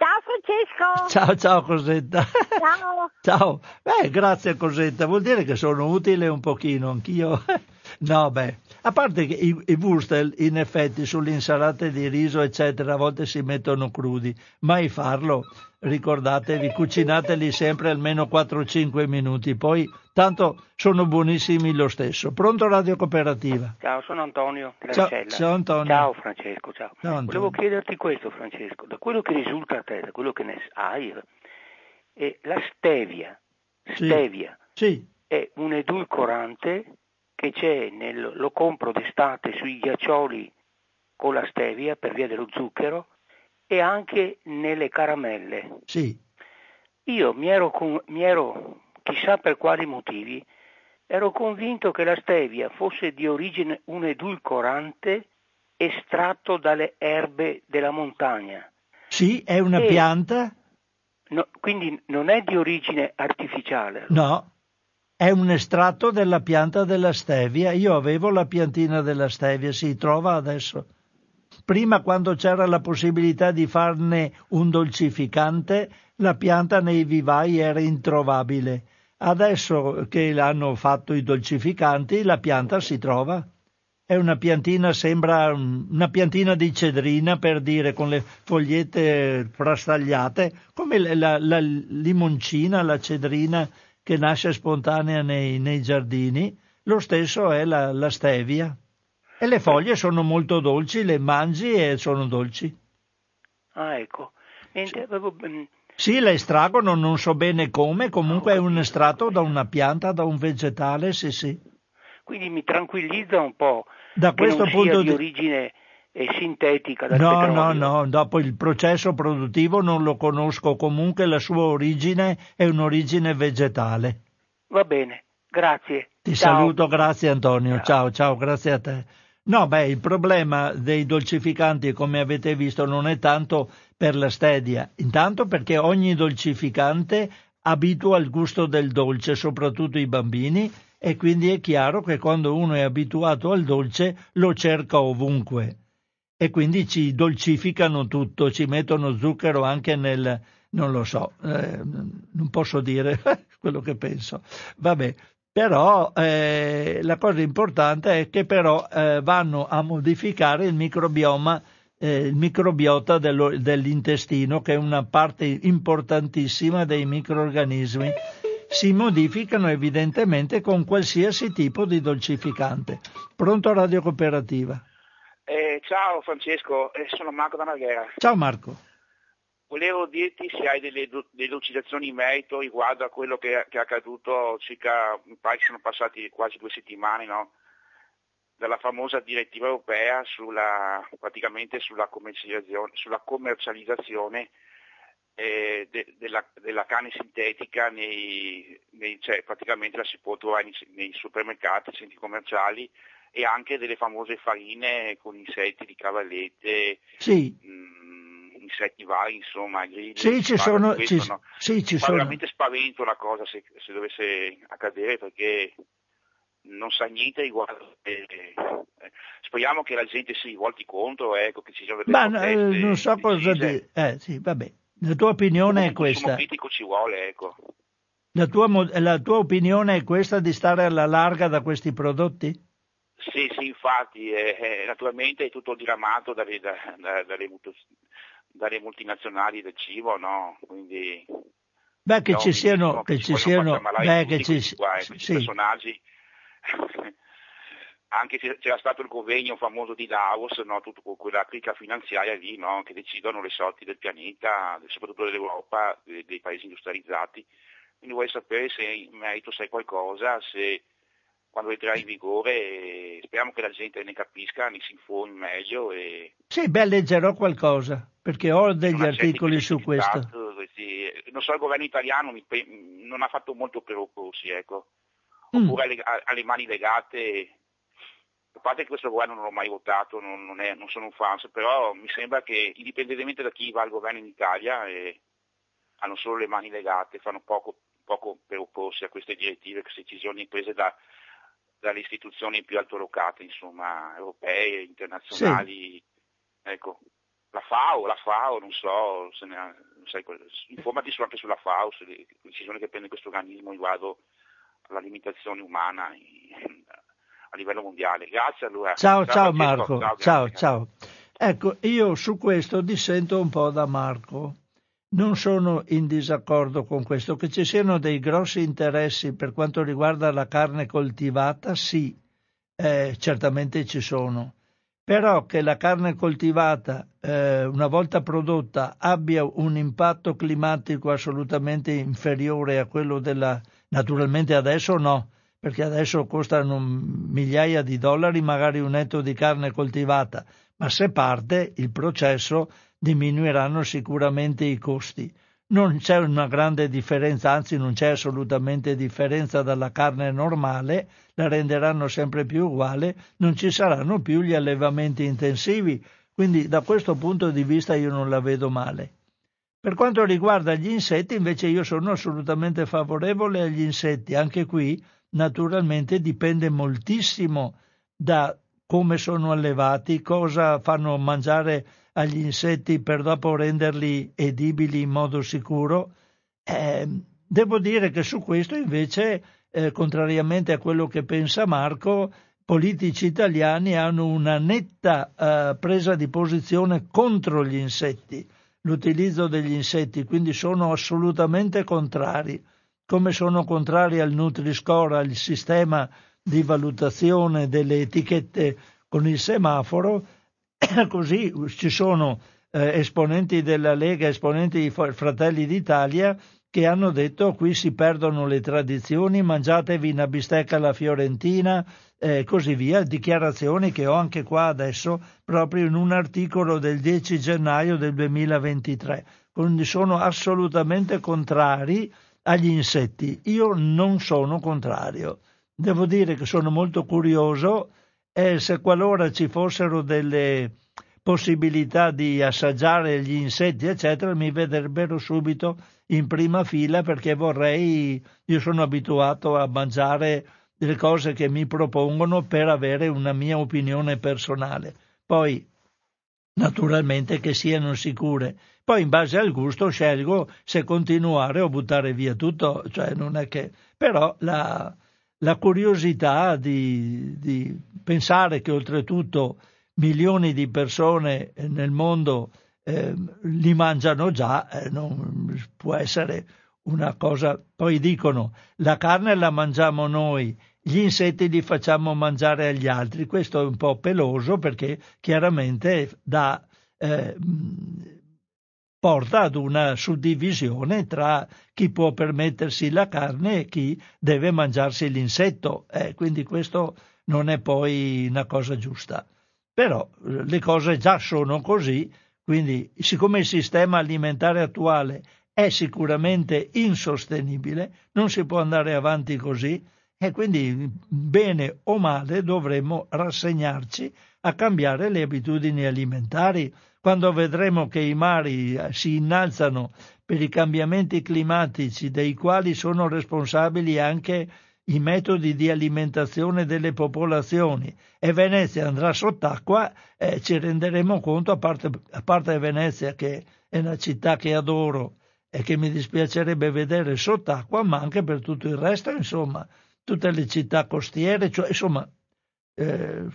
[0.00, 1.08] Ciao Francesco.
[1.10, 2.26] Ciao ciao Cosetta.
[2.58, 3.10] Ciao.
[3.20, 3.60] ciao.
[3.82, 7.44] Beh, grazie Cosetta, vuol dire che sono utile un pochino anch'io.
[8.08, 12.94] no, beh, a parte che i, i wurstel in effetti sulle insalate di riso eccetera
[12.94, 15.42] a volte si mettono crudi, mai farlo.
[15.82, 22.32] Ricordatevi, cucinateli sempre almeno 4-5 minuti, poi tanto sono buonissimi lo stesso.
[22.32, 23.76] Pronto Radio Cooperativa?
[23.80, 25.86] Ciao, sono Antonio ciao, ciao, Antonio.
[25.86, 26.90] Ciao Francesco, ciao.
[27.00, 30.58] ciao Volevo chiederti questo Francesco, da quello che risulta a te, da quello che ne
[30.74, 31.14] sai,
[32.12, 33.40] è la stevia,
[33.94, 34.84] stevia sì.
[34.84, 35.08] Sì.
[35.26, 36.84] è un edulcorante
[37.40, 40.52] che c'è, nel, lo compro d'estate sui ghiaccioli
[41.16, 43.06] con la stevia per via dello zucchero
[43.66, 45.78] e anche nelle caramelle.
[45.86, 46.14] Sì.
[47.04, 47.72] Io mi ero,
[48.08, 50.44] mi ero, chissà per quali motivi,
[51.06, 55.28] ero convinto che la stevia fosse di origine un edulcorante
[55.78, 58.70] estratto dalle erbe della montagna.
[59.08, 60.54] Sì, è una e, pianta?
[61.28, 64.04] No, quindi non è di origine artificiale.
[64.10, 64.56] No,
[65.20, 67.72] è un estratto della pianta della stevia.
[67.72, 70.86] Io avevo la piantina della stevia, si trova adesso.
[71.62, 78.84] Prima, quando c'era la possibilità di farne un dolcificante, la pianta nei vivai era introvabile.
[79.18, 83.46] Adesso che l'hanno fatto i dolcificanti, la pianta si trova.
[84.06, 91.14] È una piantina, sembra una piantina di cedrina, per dire, con le fogliette frastagliate, come
[91.14, 93.68] la, la limoncina, la cedrina
[94.02, 96.56] che nasce spontanea nei, nei giardini.
[96.84, 98.76] Lo stesso è la, la stevia.
[99.38, 102.76] E le foglie sono molto dolci, le mangi e sono dolci.
[103.72, 104.32] Ah, ecco.
[104.72, 105.34] Avevo...
[105.46, 105.62] Mm,
[105.94, 110.24] sì, le estraggono, non so bene come, comunque è un estratto da una pianta, da
[110.24, 111.58] un vegetale, sì, sì.
[112.24, 113.84] Quindi mi tranquillizza un po'
[114.14, 115.72] da questo punto di origine
[116.12, 117.72] eh, sintetica dal No, petrolio.
[117.72, 123.34] no, no, dopo il processo produttivo non lo conosco, comunque la sua origine è un'origine
[123.34, 124.20] vegetale.
[124.68, 126.10] Va bene, grazie.
[126.22, 126.56] Ti ciao.
[126.56, 129.04] saluto, grazie Antonio, ciao, ciao, ciao grazie a te.
[129.42, 134.88] No, beh, il problema dei dolcificanti, come avete visto, non è tanto per la stevia,
[134.96, 137.30] intanto perché ogni dolcificante
[137.62, 142.74] abitua al gusto del dolce, soprattutto i bambini, e quindi è chiaro che quando uno
[142.74, 145.76] è abituato al dolce lo cerca ovunque
[146.42, 151.82] e quindi ci dolcificano tutto, ci mettono zucchero anche nel, non lo so, eh,
[152.32, 153.20] non posso dire
[153.60, 154.40] quello che penso.
[154.78, 155.14] Vabbè,
[155.52, 161.62] però eh, la cosa importante è che però eh, vanno a modificare il microbioma,
[161.98, 168.10] eh, il microbiota dello, dell'intestino, che è una parte importantissima dei microorganismi.
[168.66, 173.00] Si modificano evidentemente con qualsiasi tipo di dolcificante.
[173.36, 174.82] Pronto Radio Cooperativa?
[175.50, 178.08] Eh, ciao Francesco, eh, sono Marco da Marghera.
[178.18, 178.72] Ciao Marco.
[179.66, 184.58] Volevo dirti se hai delle delucidazioni in merito riguardo a quello che, che, è accaduto
[184.60, 187.54] circa, mi pare che sono passati quasi due settimane, no?
[188.54, 194.50] dalla famosa direttiva europea sulla, praticamente sulla commercializzazione, sulla commercializzazione
[195.34, 200.74] eh, de, della, della, carne sintetica, nei, nei, cioè praticamente la si può trovare nei,
[200.94, 202.88] nei supermercati, centri commerciali
[203.30, 206.98] e anche delle famose farine con insetti di cavallette.
[207.18, 207.56] Sì.
[207.60, 207.90] Mh, mm,
[208.60, 210.16] insetti vari, insomma, grilli.
[210.16, 210.94] Sì, ci sono.
[210.94, 211.40] Questo, ci, no?
[211.58, 212.16] sì, ci sono.
[212.16, 215.74] veramente spavento la cosa se, se, dovesse accadere perché
[216.62, 217.96] non sa niente riguardo.
[218.02, 218.54] Eh, eh,
[219.42, 222.96] speriamo che la gente si rivolti contro, ecco, che ci siano delle Ma eh, non
[222.96, 223.90] so cosa dire.
[223.92, 224.72] Eh, sì, vabbè.
[225.02, 226.34] La tua opinione è questa.
[226.34, 227.56] critico ci vuole, ecco.
[228.32, 228.68] La tua,
[229.00, 232.68] la tua opinione è questa di stare alla larga da questi prodotti?
[233.20, 237.48] Sì, sì, infatti, eh, eh, naturalmente è tutto diramato dalle, da, da, dalle,
[238.48, 240.58] dalle multinazionali del cibo, no?
[240.66, 241.26] Quindi
[242.02, 245.34] Beh, che ci siano, che ci siano, beh, che ci, qua, eh, sì.
[245.34, 246.00] personaggi.
[248.12, 250.80] Anche se c'era stato il convegno famoso di Davos, no?
[250.80, 252.82] tutta quella clica finanziaria lì, no?
[252.82, 257.46] che decidono le sorti del pianeta, soprattutto dell'Europa, dei, dei paesi industrializzati.
[257.98, 260.82] Quindi vuoi sapere se in merito sai qualcosa, se
[261.50, 265.92] quando entrerà in vigore speriamo che la gente ne capisca, ne si informi meglio.
[265.92, 266.34] E...
[266.46, 270.28] Sì, beh, leggerò qualcosa, perché ho degli articoli su questo.
[270.54, 272.44] Questi, non so, il governo italiano mi,
[273.02, 274.86] non ha fatto molto per opporsi, ecco.
[275.56, 275.64] Mm.
[275.64, 277.50] Oppure alle, alle, mani legate,
[278.52, 281.12] a parte che questo governo non l'ho mai votato, non, non, è, non sono un
[281.12, 285.20] fan, però mi sembra che indipendentemente da chi va al governo in Italia eh,
[285.98, 287.74] hanno solo le mani legate, fanno poco,
[288.04, 290.94] poco per opporsi a queste direttive, queste decisioni prese da,
[291.80, 295.92] dalle istituzioni più altolocate, insomma, europee, internazionali.
[295.92, 296.02] Sì.
[296.62, 297.00] Ecco,
[297.50, 299.74] la FAO, la FAO, non so, se ne ha,
[300.04, 300.24] sai,
[300.68, 304.18] informati anche sulla FAO, sulle decisioni che prende questo organismo riguardo
[304.88, 308.26] alla limitazione umana a livello mondiale.
[308.26, 308.94] Grazie allora.
[308.94, 310.88] Ciao, ciao, ciao Marco, ciao, ciao, ciao.
[311.36, 314.54] Ecco, io su questo dissento un po' da Marco
[315.12, 317.36] non sono in disaccordo con questo.
[317.36, 322.16] Che ci siano dei grossi interessi per quanto riguarda la carne coltivata, sì,
[322.76, 324.54] eh, certamente ci sono.
[325.02, 332.78] Però che la carne coltivata, eh, una volta prodotta, abbia un impatto climatico assolutamente inferiore
[332.78, 333.60] a quello della...
[333.88, 340.44] Naturalmente adesso no, perché adesso costano migliaia di dollari magari un etto di carne coltivata,
[340.76, 342.70] ma se parte il processo
[343.00, 345.32] diminuiranno sicuramente i costi.
[345.68, 352.08] Non c'è una grande differenza, anzi non c'è assolutamente differenza dalla carne normale, la renderanno
[352.08, 357.64] sempre più uguale, non ci saranno più gli allevamenti intensivi, quindi da questo punto di
[357.64, 359.14] vista io non la vedo male.
[359.80, 366.20] Per quanto riguarda gli insetti, invece io sono assolutamente favorevole agli insetti, anche qui naturalmente
[366.20, 367.76] dipende moltissimo
[368.14, 368.54] da
[368.90, 376.14] come sono allevati, cosa fanno mangiare agli insetti per dopo renderli edibili in modo sicuro.
[376.64, 377.06] Eh,
[377.46, 382.32] devo dire che su questo invece, eh, contrariamente a quello che pensa Marco,
[382.64, 388.44] politici italiani hanno una netta eh, presa di posizione contro gli insetti,
[388.80, 392.60] l'utilizzo degli insetti, quindi sono assolutamente contrari,
[393.06, 396.10] come sono contrari al Nutri-Score, al sistema
[396.42, 398.76] di valutazione delle etichette
[399.08, 400.26] con il semaforo,
[401.08, 406.36] così ci sono eh, esponenti della Lega, esponenti di Fratelli d'Italia
[406.70, 411.84] che hanno detto qui si perdono le tradizioni, mangiatevi una bistecca alla fiorentina
[412.16, 417.00] e eh, così via, dichiarazioni che ho anche qua adesso proprio in un articolo del
[417.00, 419.24] 10 gennaio del 2023.
[419.50, 422.12] Quindi sono assolutamente contrari
[422.42, 423.40] agli insetti.
[423.46, 425.40] Io non sono contrario.
[425.80, 427.92] Devo dire che sono molto curioso
[428.34, 430.76] e se qualora ci fossero delle
[431.22, 435.78] possibilità di assaggiare gli insetti, eccetera, mi vedrebbero subito
[436.08, 442.42] in prima fila perché vorrei, io sono abituato a mangiare delle cose che mi propongono
[442.42, 444.94] per avere una mia opinione personale.
[445.24, 445.66] Poi,
[446.56, 448.54] naturalmente, che siano sicure.
[448.84, 453.48] Poi, in base al gusto, scelgo se continuare o buttare via tutto, cioè non è
[453.48, 453.72] che...
[453.96, 454.94] Però la,
[455.42, 459.60] la curiosità di, di pensare che oltretutto
[459.94, 462.50] milioni di persone nel mondo
[462.82, 466.46] eh, li mangiano già, eh, non può essere
[466.82, 467.62] una cosa.
[467.74, 473.26] Poi dicono la carne la mangiamo noi, gli insetti li facciamo mangiare agli altri.
[473.26, 476.66] Questo è un po' peloso perché chiaramente dà,
[476.96, 477.36] eh,
[479.00, 485.86] porta ad una suddivisione tra chi può permettersi la carne e chi deve mangiarsi l'insetto.
[485.90, 486.94] Eh, quindi questo
[487.24, 489.26] non è poi una cosa giusta.
[489.72, 492.12] Però eh, le cose già sono così,
[492.44, 495.22] quindi siccome il sistema alimentare attuale
[495.52, 499.82] è sicuramente insostenibile, non si può andare avanti così
[500.18, 506.72] e quindi bene o male dovremmo rassegnarci a cambiare le abitudini alimentari.
[507.02, 509.92] Quando vedremo che i mari eh, si innalzano
[510.22, 514.48] per i cambiamenti climatici dei quali sono responsabili anche
[514.84, 517.96] i metodi di alimentazione delle popolazioni.
[518.18, 523.78] E Venezia andrà sott'acqua, eh, ci renderemo conto, a parte, a parte Venezia che è
[523.78, 525.16] una città che adoro
[525.48, 529.66] e che mi dispiacerebbe vedere sott'acqua, ma anche per tutto il resto, insomma,
[530.04, 532.06] tutte le città costiere, cioè, insomma,
[532.74, 533.26] eh,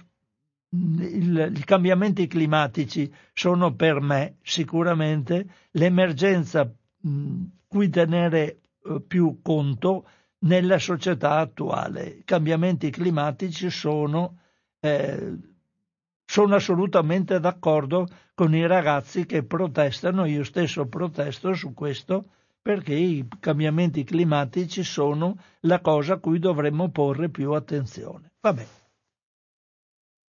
[0.70, 6.70] il, i cambiamenti climatici sono per me sicuramente l'emergenza
[7.02, 10.08] mh, cui tenere eh, più conto
[10.40, 12.08] nella società attuale.
[12.08, 14.38] I cambiamenti climatici sono,
[14.80, 15.34] eh,
[16.26, 22.26] sono assolutamente d'accordo con i ragazzi che protestano, io stesso protesto su questo,
[22.62, 28.32] perché i cambiamenti climatici sono la cosa a cui dovremmo porre più attenzione.
[28.42, 28.66] Vabbè.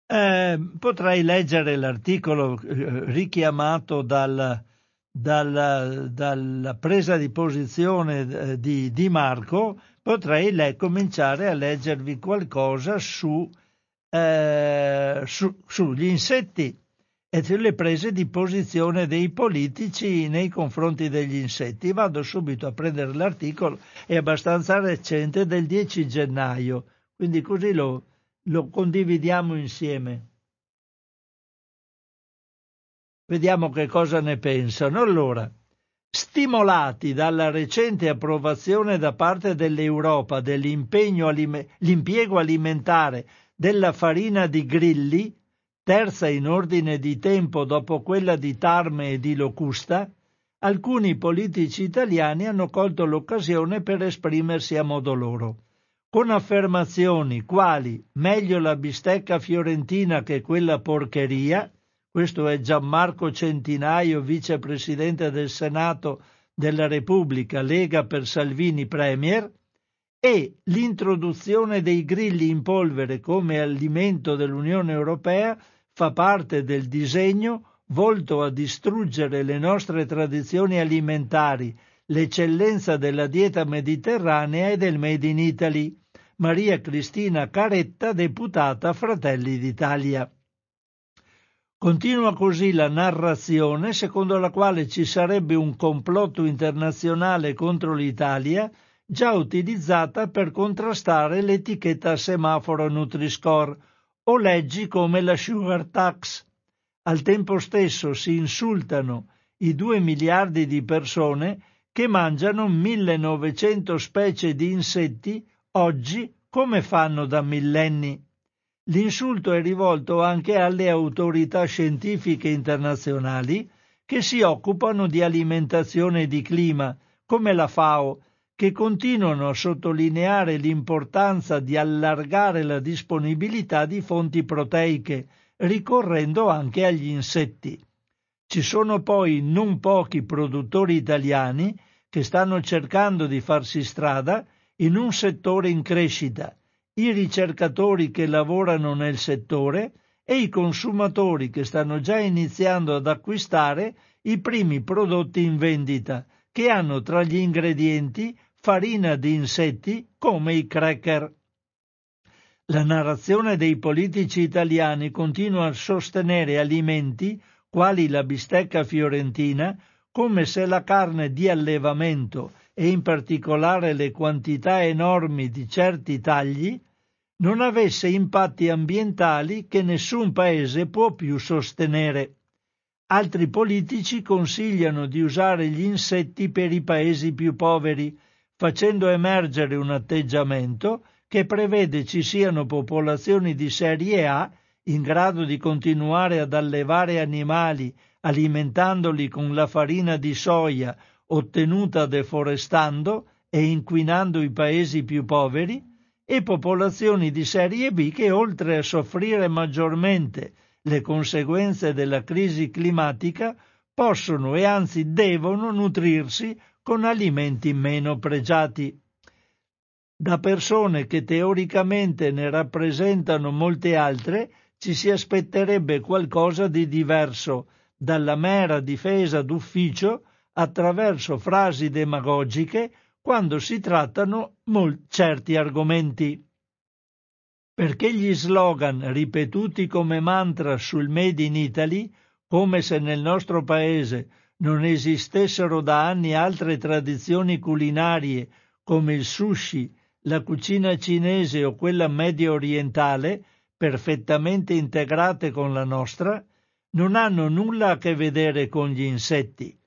[0.09, 4.65] Eh, potrei leggere l'articolo eh, richiamato dal,
[5.11, 13.01] dalla, dalla, presa di posizione eh, di, di Marco potrei le, cominciare a leggervi qualcosa
[13.01, 13.51] su,
[14.09, 16.79] eh, su, sugli insetti
[17.29, 21.93] e sulle prese di posizione dei politici nei confronti degli insetti.
[21.93, 26.85] Vado subito a prendere l'articolo, è abbastanza recente, del 10 gennaio,
[27.17, 28.05] quindi così lo,
[28.49, 30.27] lo condividiamo insieme.
[33.27, 35.01] Vediamo che cosa ne pensano.
[35.01, 35.51] Allora,
[36.11, 41.29] stimolati dalla recente approvazione da parte dell'Europa dell'impiego
[42.39, 45.37] alimentare della farina di grilli,
[45.83, 50.09] terza in ordine di tempo dopo quella di tarme e di locusta,
[50.61, 55.66] alcuni politici italiani hanno colto l'occasione per esprimersi a modo loro,
[56.17, 61.71] con affermazioni quali meglio la bistecca fiorentina che quella porcheria,
[62.11, 66.23] questo è Gianmarco Centinaio, vicepresidente del Senato
[66.55, 69.53] della Repubblica, Lega per Salvini Premier,
[70.19, 75.63] e l'introduzione dei grilli in polvere come alimento dell'Unione Europea
[75.93, 84.71] fa parte del disegno volto a distruggere le nostre tradizioni alimentari, l'eccellenza della dieta mediterranea
[84.71, 86.05] e del Made in Italy.
[86.39, 90.31] Maria Cristina Caretta, deputata Fratelli d'Italia.
[91.79, 98.71] Continua così la narrazione secondo la quale ci sarebbe un complotto internazionale contro l'Italia
[99.07, 103.79] già utilizzata per contrastare l'etichetta semaforo Nutri-Score
[104.25, 106.45] o leggi come la Sugar Tax.
[107.05, 109.29] Al tempo stesso si insultano
[109.61, 115.43] i due miliardi di persone che mangiano 1900 specie di insetti
[115.77, 118.19] oggi come fanno da millenni.
[118.85, 123.69] L'insulto è rivolto anche alle autorità scientifiche internazionali
[124.07, 126.97] che si occupano di alimentazione e di clima,
[127.27, 128.23] come la FAO,
[128.55, 137.09] che continuano a sottolineare l'importanza di allargare la disponibilità di fonti proteiche, ricorrendo anche agli
[137.09, 137.79] insetti.
[138.47, 141.79] Ci sono poi non pochi produttori italiani
[142.09, 144.47] che stanno cercando di farsi strada
[144.77, 146.57] in un settore in crescita
[146.99, 149.93] i ricercatori che lavorano nel settore
[150.25, 156.71] e i consumatori che stanno già iniziando ad acquistare i primi prodotti in vendita, che
[156.71, 161.33] hanno tra gli ingredienti farina di insetti come i cracker.
[162.67, 169.79] La narrazione dei politici italiani continua a sostenere alimenti quali la bistecca fiorentina
[170.11, 176.79] come se la carne di allevamento e in particolare le quantità enormi di certi tagli
[177.39, 182.35] non avesse impatti ambientali che nessun paese può più sostenere.
[183.07, 188.15] Altri politici consigliano di usare gli insetti per i paesi più poveri,
[188.57, 194.51] facendo emergere un atteggiamento che prevede ci siano popolazioni di serie A
[194.89, 200.95] in grado di continuare ad allevare animali alimentandoli con la farina di soia
[201.27, 205.83] ottenuta deforestando e inquinando i paesi più poveri,
[206.29, 213.57] e popolazioni di serie B che oltre a soffrire maggiormente le conseguenze della crisi climatica
[213.95, 219.01] possono e anzi devono nutrirsi con alimenti meno pregiati.
[220.17, 228.35] Da persone che teoricamente ne rappresentano molte altre, ci si aspetterebbe qualcosa di diverso dalla
[228.35, 230.23] mera difesa d'ufficio
[230.59, 236.43] attraverso frasi demagogiche quando si trattano mol- certi argomenti.
[237.75, 242.11] Perché gli slogan ripetuti come mantra sul Made in Italy,
[242.47, 248.49] come se nel nostro paese non esistessero da anni altre tradizioni culinarie
[248.83, 253.45] come il sushi, la cucina cinese o quella medio orientale,
[253.77, 256.43] perfettamente integrate con la nostra,
[256.91, 259.79] non hanno nulla a che vedere con gli insetti.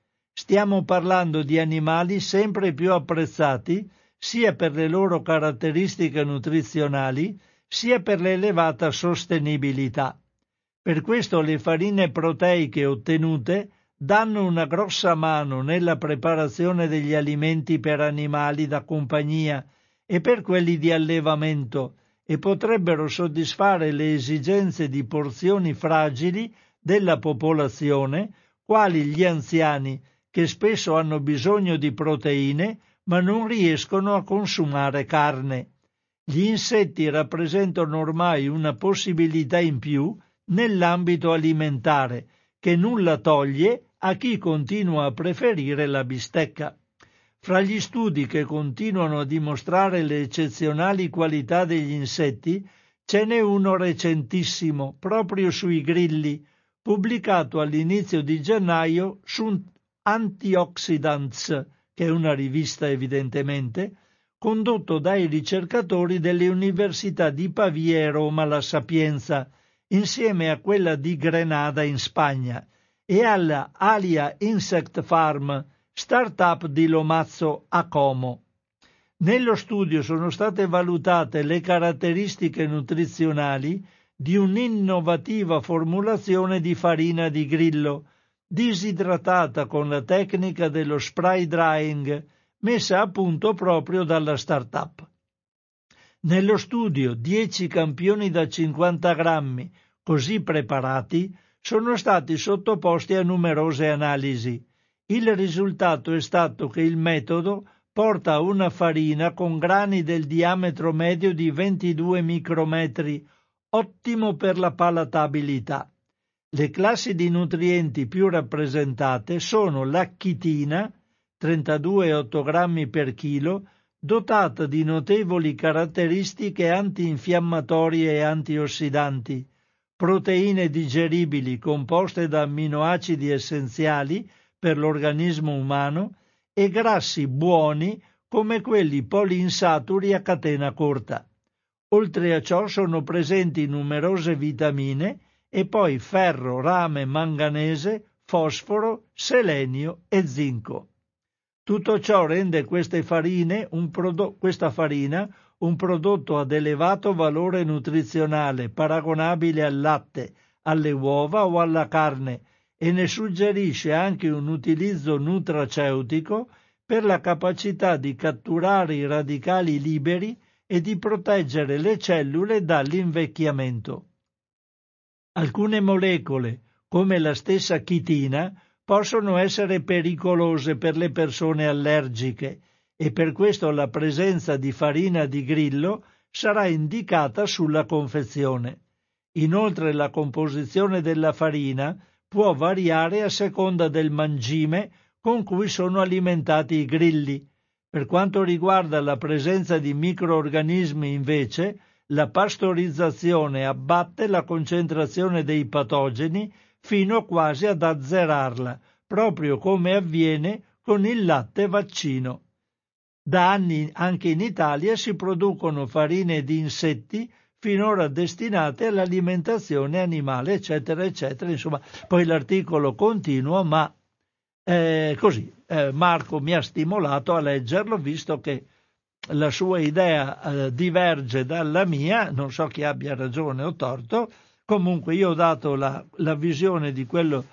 [0.42, 3.86] Stiamo parlando di animali sempre più apprezzati
[4.16, 7.38] sia per le loro caratteristiche nutrizionali
[7.68, 10.18] sia per l'elevata sostenibilità.
[10.80, 18.00] Per questo le farine proteiche ottenute danno una grossa mano nella preparazione degli alimenti per
[18.00, 19.62] animali da compagnia
[20.06, 28.32] e per quelli di allevamento, e potrebbero soddisfare le esigenze di porzioni fragili della popolazione,
[28.64, 35.72] quali gli anziani, che spesso hanno bisogno di proteine ma non riescono a consumare carne.
[36.24, 40.16] Gli insetti rappresentano ormai una possibilità in più
[40.50, 42.28] nell'ambito alimentare,
[42.60, 46.76] che nulla toglie a chi continua a preferire la bistecca.
[47.40, 52.64] Fra gli studi che continuano a dimostrare le eccezionali qualità degli insetti,
[53.04, 56.46] ce n'è uno recentissimo, proprio sui grilli,
[56.80, 59.62] pubblicato all'inizio di gennaio su
[60.02, 63.96] Antioxidants, che è una rivista evidentemente,
[64.38, 69.50] condotto dai ricercatori delle università di Pavia e Roma La Sapienza,
[69.88, 72.66] insieme a quella di Grenada in Spagna,
[73.04, 78.44] e alla Alia Insect Farm, start-up di Lomazzo a Como.
[79.18, 83.84] Nello studio sono state valutate le caratteristiche nutrizionali
[84.16, 88.09] di un'innovativa formulazione di farina di grillo,
[88.52, 92.26] disidratata con la tecnica dello spray drying
[92.62, 95.08] messa a punto proprio dalla start-up.
[96.22, 99.72] Nello studio 10 campioni da 50 grammi
[100.02, 104.60] così preparati sono stati sottoposti a numerose analisi.
[105.06, 111.32] Il risultato è stato che il metodo porta una farina con grani del diametro medio
[111.32, 113.24] di 22 micrometri,
[113.70, 115.89] ottimo per la palatabilità.
[116.52, 120.92] Le classi di nutrienti più rappresentate sono la chitina,
[121.40, 129.48] 32,8 grammi per chilo, dotata di notevoli caratteristiche antinfiammatorie e antiossidanti,
[129.94, 134.28] proteine digeribili composte da amminoacidi essenziali
[134.58, 136.16] per l'organismo umano
[136.52, 141.24] e grassi buoni come quelli poliinsaturi a catena corta.
[141.90, 145.20] Oltre a ciò sono presenti numerose vitamine
[145.50, 150.88] e poi ferro, rame, manganese, fosforo, selenio e zinco.
[151.64, 152.64] Tutto ciò rende
[153.02, 155.28] farine prodo- questa farina
[155.58, 162.42] un prodotto ad elevato valore nutrizionale paragonabile al latte, alle uova o alla carne
[162.76, 166.48] e ne suggerisce anche un utilizzo nutraceutico
[166.84, 174.09] per la capacità di catturare i radicali liberi e di proteggere le cellule dall'invecchiamento.
[175.32, 178.52] Alcune molecole, come la stessa chitina,
[178.84, 182.60] possono essere pericolose per le persone allergiche
[182.96, 188.80] e per questo la presenza di farina di grillo sarà indicata sulla confezione.
[189.34, 191.96] Inoltre la composizione della farina
[192.26, 194.90] può variare a seconda del mangime
[195.20, 197.48] con cui sono alimentati i grilli.
[197.88, 201.78] Per quanto riguarda la presenza di microorganismi, invece,
[202.10, 211.04] la pastorizzazione abbatte la concentrazione dei patogeni fino quasi ad azzerarla, proprio come avviene con
[211.04, 212.42] il latte vaccino.
[213.22, 221.04] Da anni anche in Italia si producono farine di insetti finora destinate all'alimentazione animale, eccetera,
[221.04, 221.50] eccetera.
[221.50, 223.94] Insomma, poi l'articolo continua, ma
[224.64, 228.66] eh, così eh, Marco mi ha stimolato a leggerlo, visto che
[229.28, 234.30] la sua idea eh, diverge dalla mia, non so chi abbia ragione o torto,
[234.64, 237.44] comunque io ho dato la, la visione di quello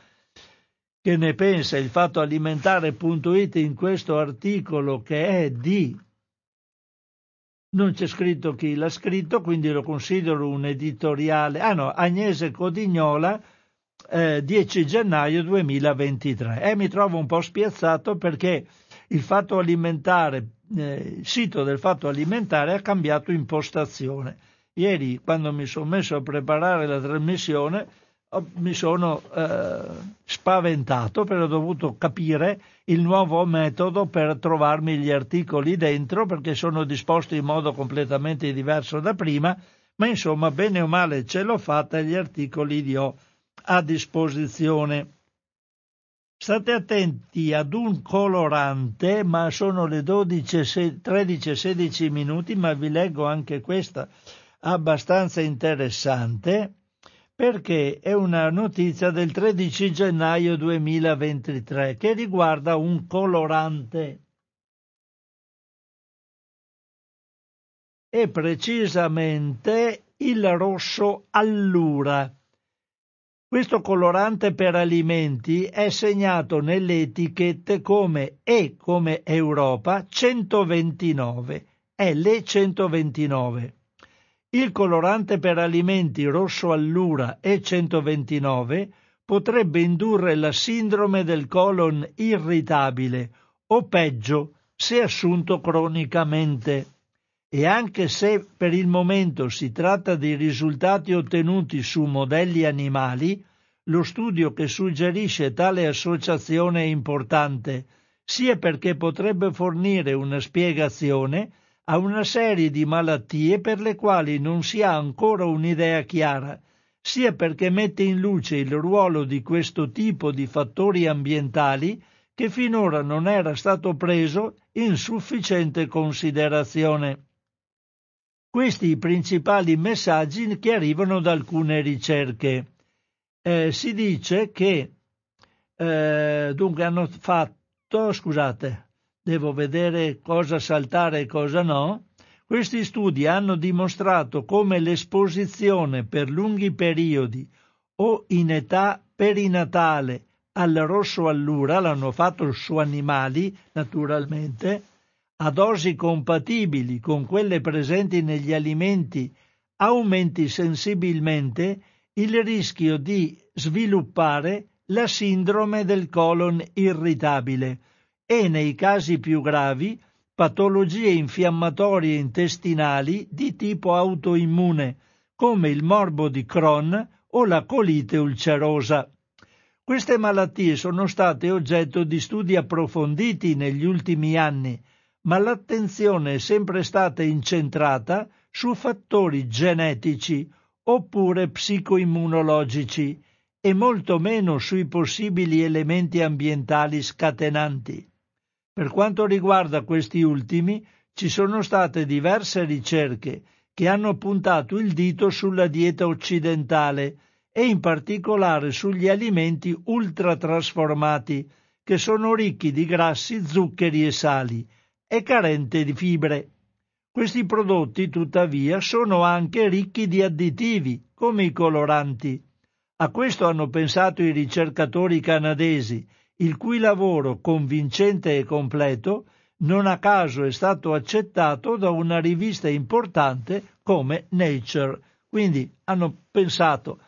[1.02, 5.98] che ne pensa il fatto alimentare.it in questo articolo che è di
[7.69, 11.60] non c'è scritto chi l'ha scritto, quindi lo considero un editoriale.
[11.60, 13.39] Ah no, Agnese Codignola,
[14.10, 16.61] eh, 10 gennaio 2023.
[16.61, 18.65] E mi trovo un po' spiazzato perché
[19.10, 20.45] il fatto alimentare,
[20.76, 24.38] eh, sito del fatto alimentare ha cambiato impostazione.
[24.73, 27.88] Ieri, quando mi sono messo a preparare la trasmissione,
[28.56, 29.81] mi sono eh,
[30.26, 36.84] spaventato perché ho dovuto capire il nuovo metodo per trovarmi gli articoli dentro perché sono
[36.84, 39.57] disposti in modo completamente diverso da prima,
[39.95, 43.18] ma insomma bene o male ce l'ho fatta e gli articoli li ho
[43.64, 45.16] a disposizione.
[46.40, 53.26] State attenti ad un colorante, ma sono le 12, 13 16 minuti, ma vi leggo
[53.26, 54.08] anche questa
[54.60, 56.74] abbastanza interessante
[57.38, 64.22] perché è una notizia del 13 gennaio 2023 che riguarda un colorante.
[68.10, 72.37] E precisamente il rosso allura.
[73.49, 81.65] Questo colorante per alimenti è segnato nelle etichette come E come Europa 129,
[81.98, 83.72] L129.
[84.49, 88.90] Il colorante per alimenti rosso allura E129
[89.24, 93.32] potrebbe indurre la sindrome del colon irritabile
[93.68, 96.97] o peggio se assunto cronicamente.
[97.49, 103.41] E anche se per il momento si tratta di risultati ottenuti su modelli animali,
[103.84, 107.86] lo studio che suggerisce tale associazione è importante,
[108.26, 111.52] sia perché potrebbe fornire una spiegazione
[111.86, 116.60] a una serie di malattie per le quali non si ha ancora un'idea chiara,
[116.99, 122.03] sia perché mette in luce il ruolo di questo tipo di fattori ambientali
[122.36, 127.27] che finora non era stato preso in sufficiente considerazione.
[128.58, 132.66] Questi i principali messaggi che arrivano da alcune ricerche.
[133.40, 134.94] Eh, si dice che
[135.76, 138.88] eh, dunque hanno fatto, scusate,
[139.22, 142.06] devo vedere cosa saltare e cosa no,
[142.48, 147.48] questi studi hanno dimostrato come l'esposizione per lunghi periodi
[147.98, 154.82] o in età perinatale al rosso allura, l'hanno fatto su animali naturalmente,
[155.40, 159.32] a dosi compatibili con quelle presenti negli alimenti,
[159.78, 161.82] aumenti sensibilmente
[162.14, 167.80] il rischio di sviluppare la sindrome del colon irritabile,
[168.26, 170.02] e nei casi più gravi
[170.34, 174.98] patologie infiammatorie intestinali di tipo autoimmune,
[175.36, 179.08] come il morbo di Crohn o la colite ulcerosa.
[179.84, 184.82] Queste malattie sono state oggetto di studi approfonditi negli ultimi anni,
[185.28, 190.49] ma l'attenzione è sempre stata incentrata su fattori genetici
[190.84, 193.22] oppure psicoimmunologici
[193.60, 198.10] e molto meno sui possibili elementi ambientali scatenanti.
[198.72, 203.44] Per quanto riguarda questi ultimi, ci sono state diverse ricerche
[203.74, 207.18] che hanno puntato il dito sulla dieta occidentale
[207.52, 211.49] e in particolare sugli alimenti ultratrasformati,
[211.84, 214.66] che sono ricchi di grassi, zuccheri e sali,
[215.08, 216.52] e carenti di fibre.
[217.10, 222.44] Questi prodotti, tuttavia, sono anche ricchi di additivi, come i coloranti.
[222.98, 226.08] A questo hanno pensato i ricercatori canadesi
[226.40, 229.26] il cui lavoro convincente e completo
[229.60, 235.02] non a caso è stato accettato da una rivista importante come Nature.
[235.28, 237.02] Quindi hanno pensato,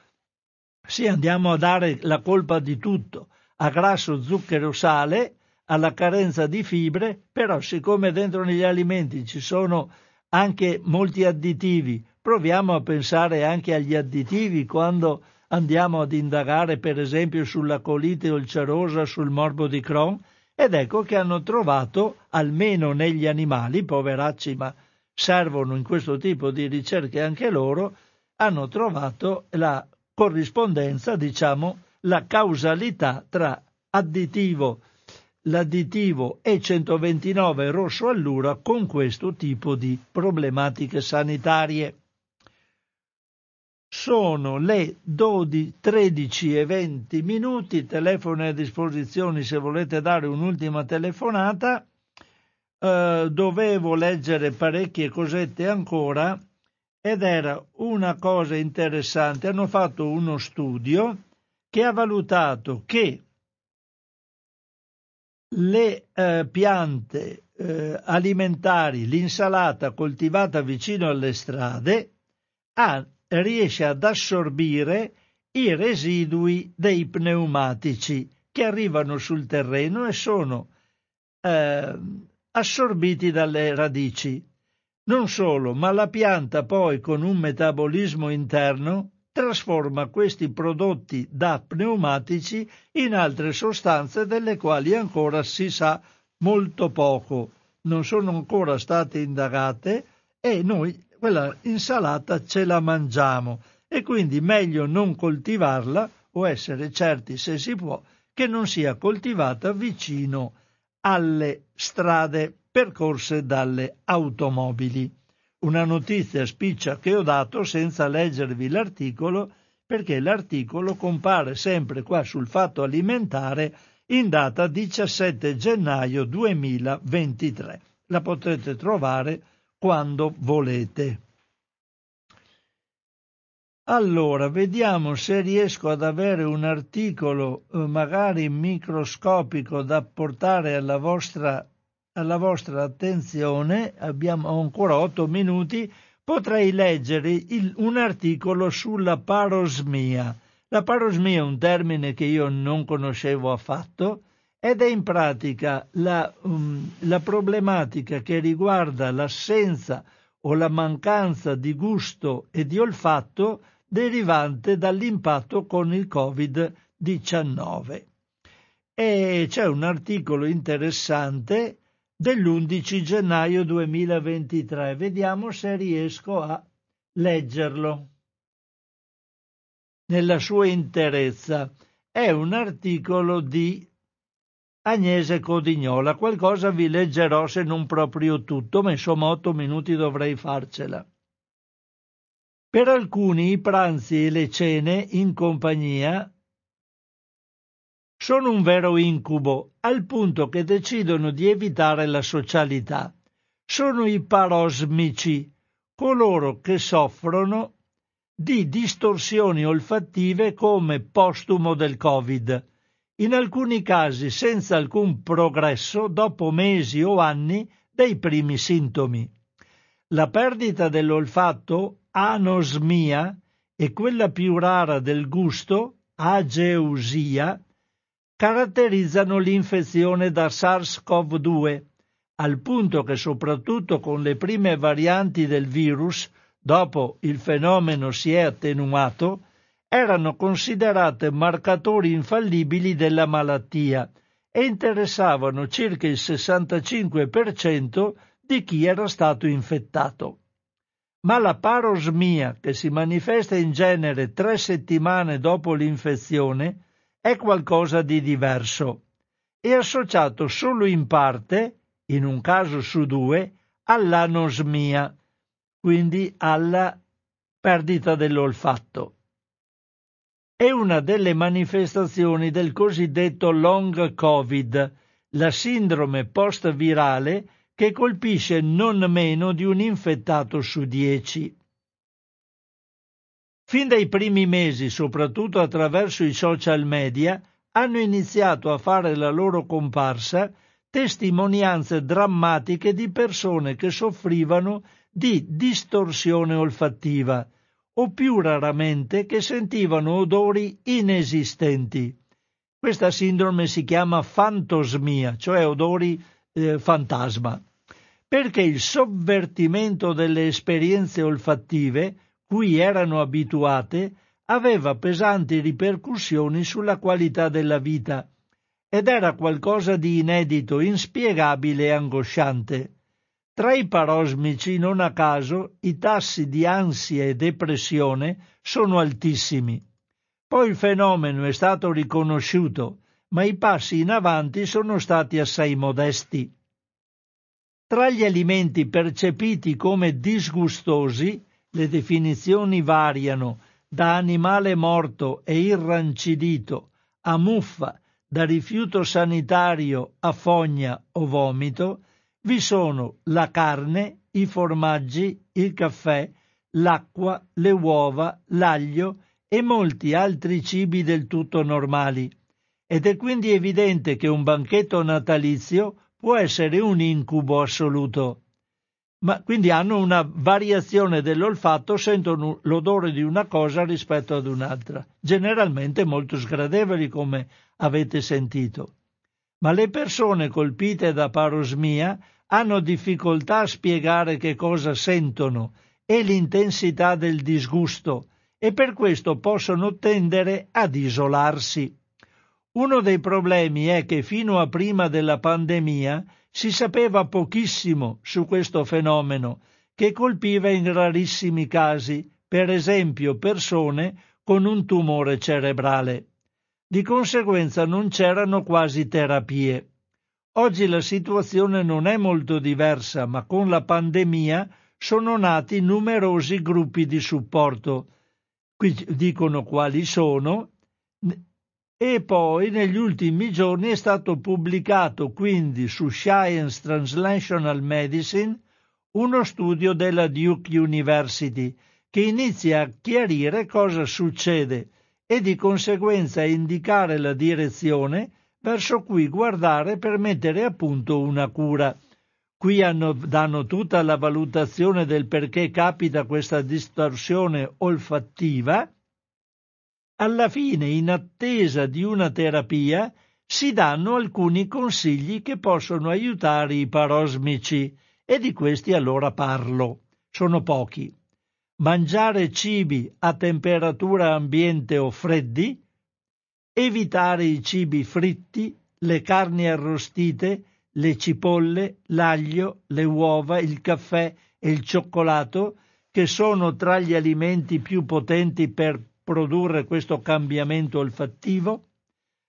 [0.87, 3.27] sì, andiamo a dare la colpa di tutto
[3.57, 5.38] a grasso, zucchero, sale,
[5.71, 9.91] alla carenza di fibre, però siccome dentro negli alimenti ci sono
[10.29, 17.45] anche molti additivi, proviamo a pensare anche agli additivi quando andiamo ad indagare per esempio
[17.45, 20.19] sulla colite ulcerosa, sul morbo di Crohn,
[20.55, 24.73] ed ecco che hanno trovato, almeno negli animali, poveracci, ma
[25.13, 27.95] servono in questo tipo di ricerche anche loro,
[28.37, 34.81] hanno trovato la corrispondenza, diciamo, la causalità tra additivo,
[35.43, 41.95] l'additivo E129 rosso allura con questo tipo di problematiche sanitarie.
[43.87, 51.85] Sono le 12, 13 e 20 minuti, telefono a disposizione se volete dare un'ultima telefonata.
[52.79, 56.39] Uh, dovevo leggere parecchie cosette ancora
[57.01, 59.47] ed era una cosa interessante.
[59.47, 61.17] Hanno fatto uno studio
[61.69, 63.21] che ha valutato che
[65.49, 72.11] le eh, piante eh, alimentari, l'insalata coltivata vicino alle strade,
[72.73, 75.13] ha, riesce ad assorbire
[75.51, 80.69] i residui dei pneumatici che arrivano sul terreno e sono
[81.41, 81.99] eh,
[82.51, 84.43] assorbiti dalle radici.
[85.05, 92.69] Non solo, ma la pianta poi con un metabolismo interno trasforma questi prodotti da pneumatici
[92.93, 96.01] in altre sostanze delle quali ancora si sa
[96.39, 97.51] molto poco,
[97.81, 100.05] non sono ancora state indagate
[100.39, 107.37] e noi quella insalata ce la mangiamo e quindi meglio non coltivarla o essere certi
[107.37, 108.01] se si può
[108.33, 110.53] che non sia coltivata vicino
[111.01, 115.18] alle strade percorse dalle automobili
[115.59, 119.51] una notizia spiccia che ho dato senza leggervi l'articolo
[119.85, 123.75] perché l'articolo compare sempre qua sul fatto alimentare
[124.07, 127.81] in data 17 gennaio 2023.
[128.07, 129.41] La potrete trovare
[129.77, 131.19] quando volete.
[133.85, 141.67] Allora, vediamo se riesco ad avere un articolo eh, magari microscopico da portare alla vostra
[142.13, 145.91] alla vostra attenzione, abbiamo ancora otto minuti,
[146.23, 150.35] potrei leggere il, un articolo sulla parosmia.
[150.67, 154.23] La parosmia è un termine che io non conoscevo affatto
[154.59, 160.03] ed è in pratica la, um, la problematica che riguarda l'assenza
[160.41, 168.03] o la mancanza di gusto e di olfatto derivante dall'impatto con il Covid-19.
[168.93, 171.78] E c'è un articolo interessante
[172.21, 174.95] dell'11 gennaio 2023.
[174.95, 176.61] Vediamo se riesco a
[177.13, 178.09] leggerlo
[180.07, 181.73] nella sua interezza.
[182.11, 183.87] È un articolo di
[184.81, 186.15] Agnese Codignola.
[186.15, 191.07] Qualcosa vi leggerò se non proprio tutto, ma insomma otto minuti dovrei farcela.
[192.69, 196.29] Per alcuni i pranzi e le cene in compagnia
[198.21, 203.15] sono un vero incubo, al punto che decidono di evitare la socialità.
[203.65, 205.49] Sono i parosmici,
[205.95, 207.75] coloro che soffrono
[208.35, 212.67] di distorsioni olfattive come postumo del Covid,
[213.21, 219.29] in alcuni casi senza alcun progresso dopo mesi o anni dei primi sintomi.
[220.07, 223.33] La perdita dell'olfatto, anosmia,
[223.75, 227.61] e quella più rara del gusto, ageusia,
[228.39, 231.83] caratterizzano l'infezione da SARS-CoV-2,
[232.35, 238.39] al punto che soprattutto con le prime varianti del virus, dopo il fenomeno si è
[238.39, 239.41] attenuato,
[239.89, 244.09] erano considerate marcatori infallibili della malattia
[244.49, 250.39] e interessavano circa il 65% di chi era stato infettato.
[251.27, 256.85] Ma la parosmia, che si manifesta in genere tre settimane dopo l'infezione,
[257.29, 259.03] è qualcosa di diverso.
[259.59, 263.53] È associato solo in parte, in un caso su due,
[263.83, 265.15] all'anosmia,
[265.79, 266.99] quindi alla
[267.59, 269.15] perdita dell'olfatto.
[270.55, 274.95] È una delle manifestazioni del cosiddetto long covid,
[275.33, 281.55] la sindrome post-virale che colpisce non meno di un infettato su dieci.
[283.69, 287.39] Fin dai primi mesi, soprattutto attraverso i social media,
[287.73, 290.51] hanno iniziato a fare la loro comparsa
[290.89, 297.47] testimonianze drammatiche di persone che soffrivano di distorsione olfattiva
[297.93, 302.17] o più raramente che sentivano odori inesistenti.
[302.79, 306.19] Questa sindrome si chiama fantosmia, cioè odori
[306.53, 307.61] eh, fantasma,
[308.27, 312.15] perché il sovvertimento delle esperienze olfattive
[312.49, 314.15] cui erano abituate
[314.45, 318.27] aveva pesanti ripercussioni sulla qualità della vita
[318.89, 322.95] ed era qualcosa di inedito, inspiegabile e angosciante.
[323.53, 329.85] Tra i parosmici, non a caso, i tassi di ansia e depressione sono altissimi.
[330.47, 336.51] Poi il fenomeno è stato riconosciuto, ma i passi in avanti sono stati assai modesti.
[337.85, 346.91] Tra gli alimenti percepiti come disgustosi, le definizioni variano da animale morto e irrancidito
[347.21, 352.03] a muffa, da rifiuto sanitario a fogna o vomito,
[352.41, 356.29] vi sono la carne, i formaggi, il caffè,
[356.71, 362.31] l'acqua, le uova, l'aglio e molti altri cibi del tutto normali.
[362.87, 368.43] Ed è quindi evidente che un banchetto natalizio può essere un incubo assoluto.
[369.19, 376.05] Ma quindi hanno una variazione dell'olfatto, sentono l'odore di una cosa rispetto ad un'altra, generalmente
[376.05, 377.47] molto sgradevoli come
[377.77, 378.93] avete sentito
[379.59, 382.17] ma le persone colpite da parosmia
[382.47, 385.73] hanno difficoltà a spiegare che cosa sentono
[386.05, 388.27] e l'intensità del disgusto
[388.57, 391.95] e per questo possono tendere ad isolarsi.
[392.71, 396.23] Uno dei problemi è che fino a prima della pandemia
[396.59, 399.61] si sapeva pochissimo su questo fenomeno,
[399.95, 406.31] che colpiva in rarissimi casi, per esempio persone con un tumore cerebrale.
[406.85, 409.91] Di conseguenza non c'erano quasi terapie.
[410.57, 414.67] Oggi la situazione non è molto diversa, ma con la pandemia
[414.97, 418.07] sono nati numerosi gruppi di supporto.
[418.75, 420.71] Qui dicono quali sono.
[422.01, 428.57] E poi negli ultimi giorni è stato pubblicato quindi su Science Translational Medicine
[429.17, 431.75] uno studio della Duke University
[432.09, 434.87] che inizia a chiarire cosa succede
[435.25, 438.31] e di conseguenza indicare la direzione
[438.61, 441.93] verso cui guardare per mettere a punto una cura.
[442.55, 448.89] Qui hanno, danno tutta la valutazione del perché capita questa distorsione olfattiva.
[450.21, 453.13] Alla fine, in attesa di una terapia,
[453.45, 460.01] si danno alcuni consigli che possono aiutare i parosmici e di questi allora parlo.
[460.29, 461.15] Sono pochi
[461.77, 465.81] mangiare cibi a temperatura ambiente o freddi,
[466.73, 474.69] evitare i cibi fritti, le carni arrostite, le cipolle, l'aglio, le uova, il caffè e
[474.69, 475.77] il cioccolato,
[476.11, 481.89] che sono tra gli alimenti più potenti per produrre questo cambiamento olfattivo,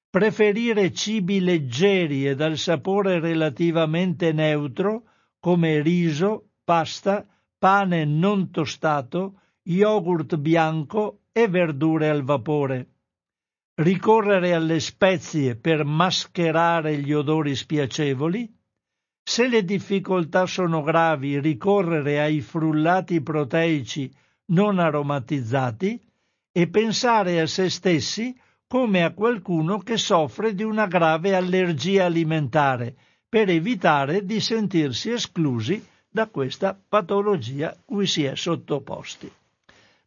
[0.09, 5.03] preferire cibi leggeri e dal sapore relativamente neutro
[5.39, 7.27] come riso, pasta,
[7.59, 12.89] pane non tostato, yogurt bianco e verdure al vapore.
[13.75, 18.51] Ricorrere alle spezie per mascherare gli odori spiacevoli.
[19.23, 24.11] Se le difficoltà sono gravi, ricorrere ai frullati proteici
[24.47, 26.09] non aromatizzati
[26.53, 32.95] e pensare a se stessi come a qualcuno che soffre di una grave allergia alimentare
[33.29, 39.31] per evitare di sentirsi esclusi da questa patologia cui si è sottoposti.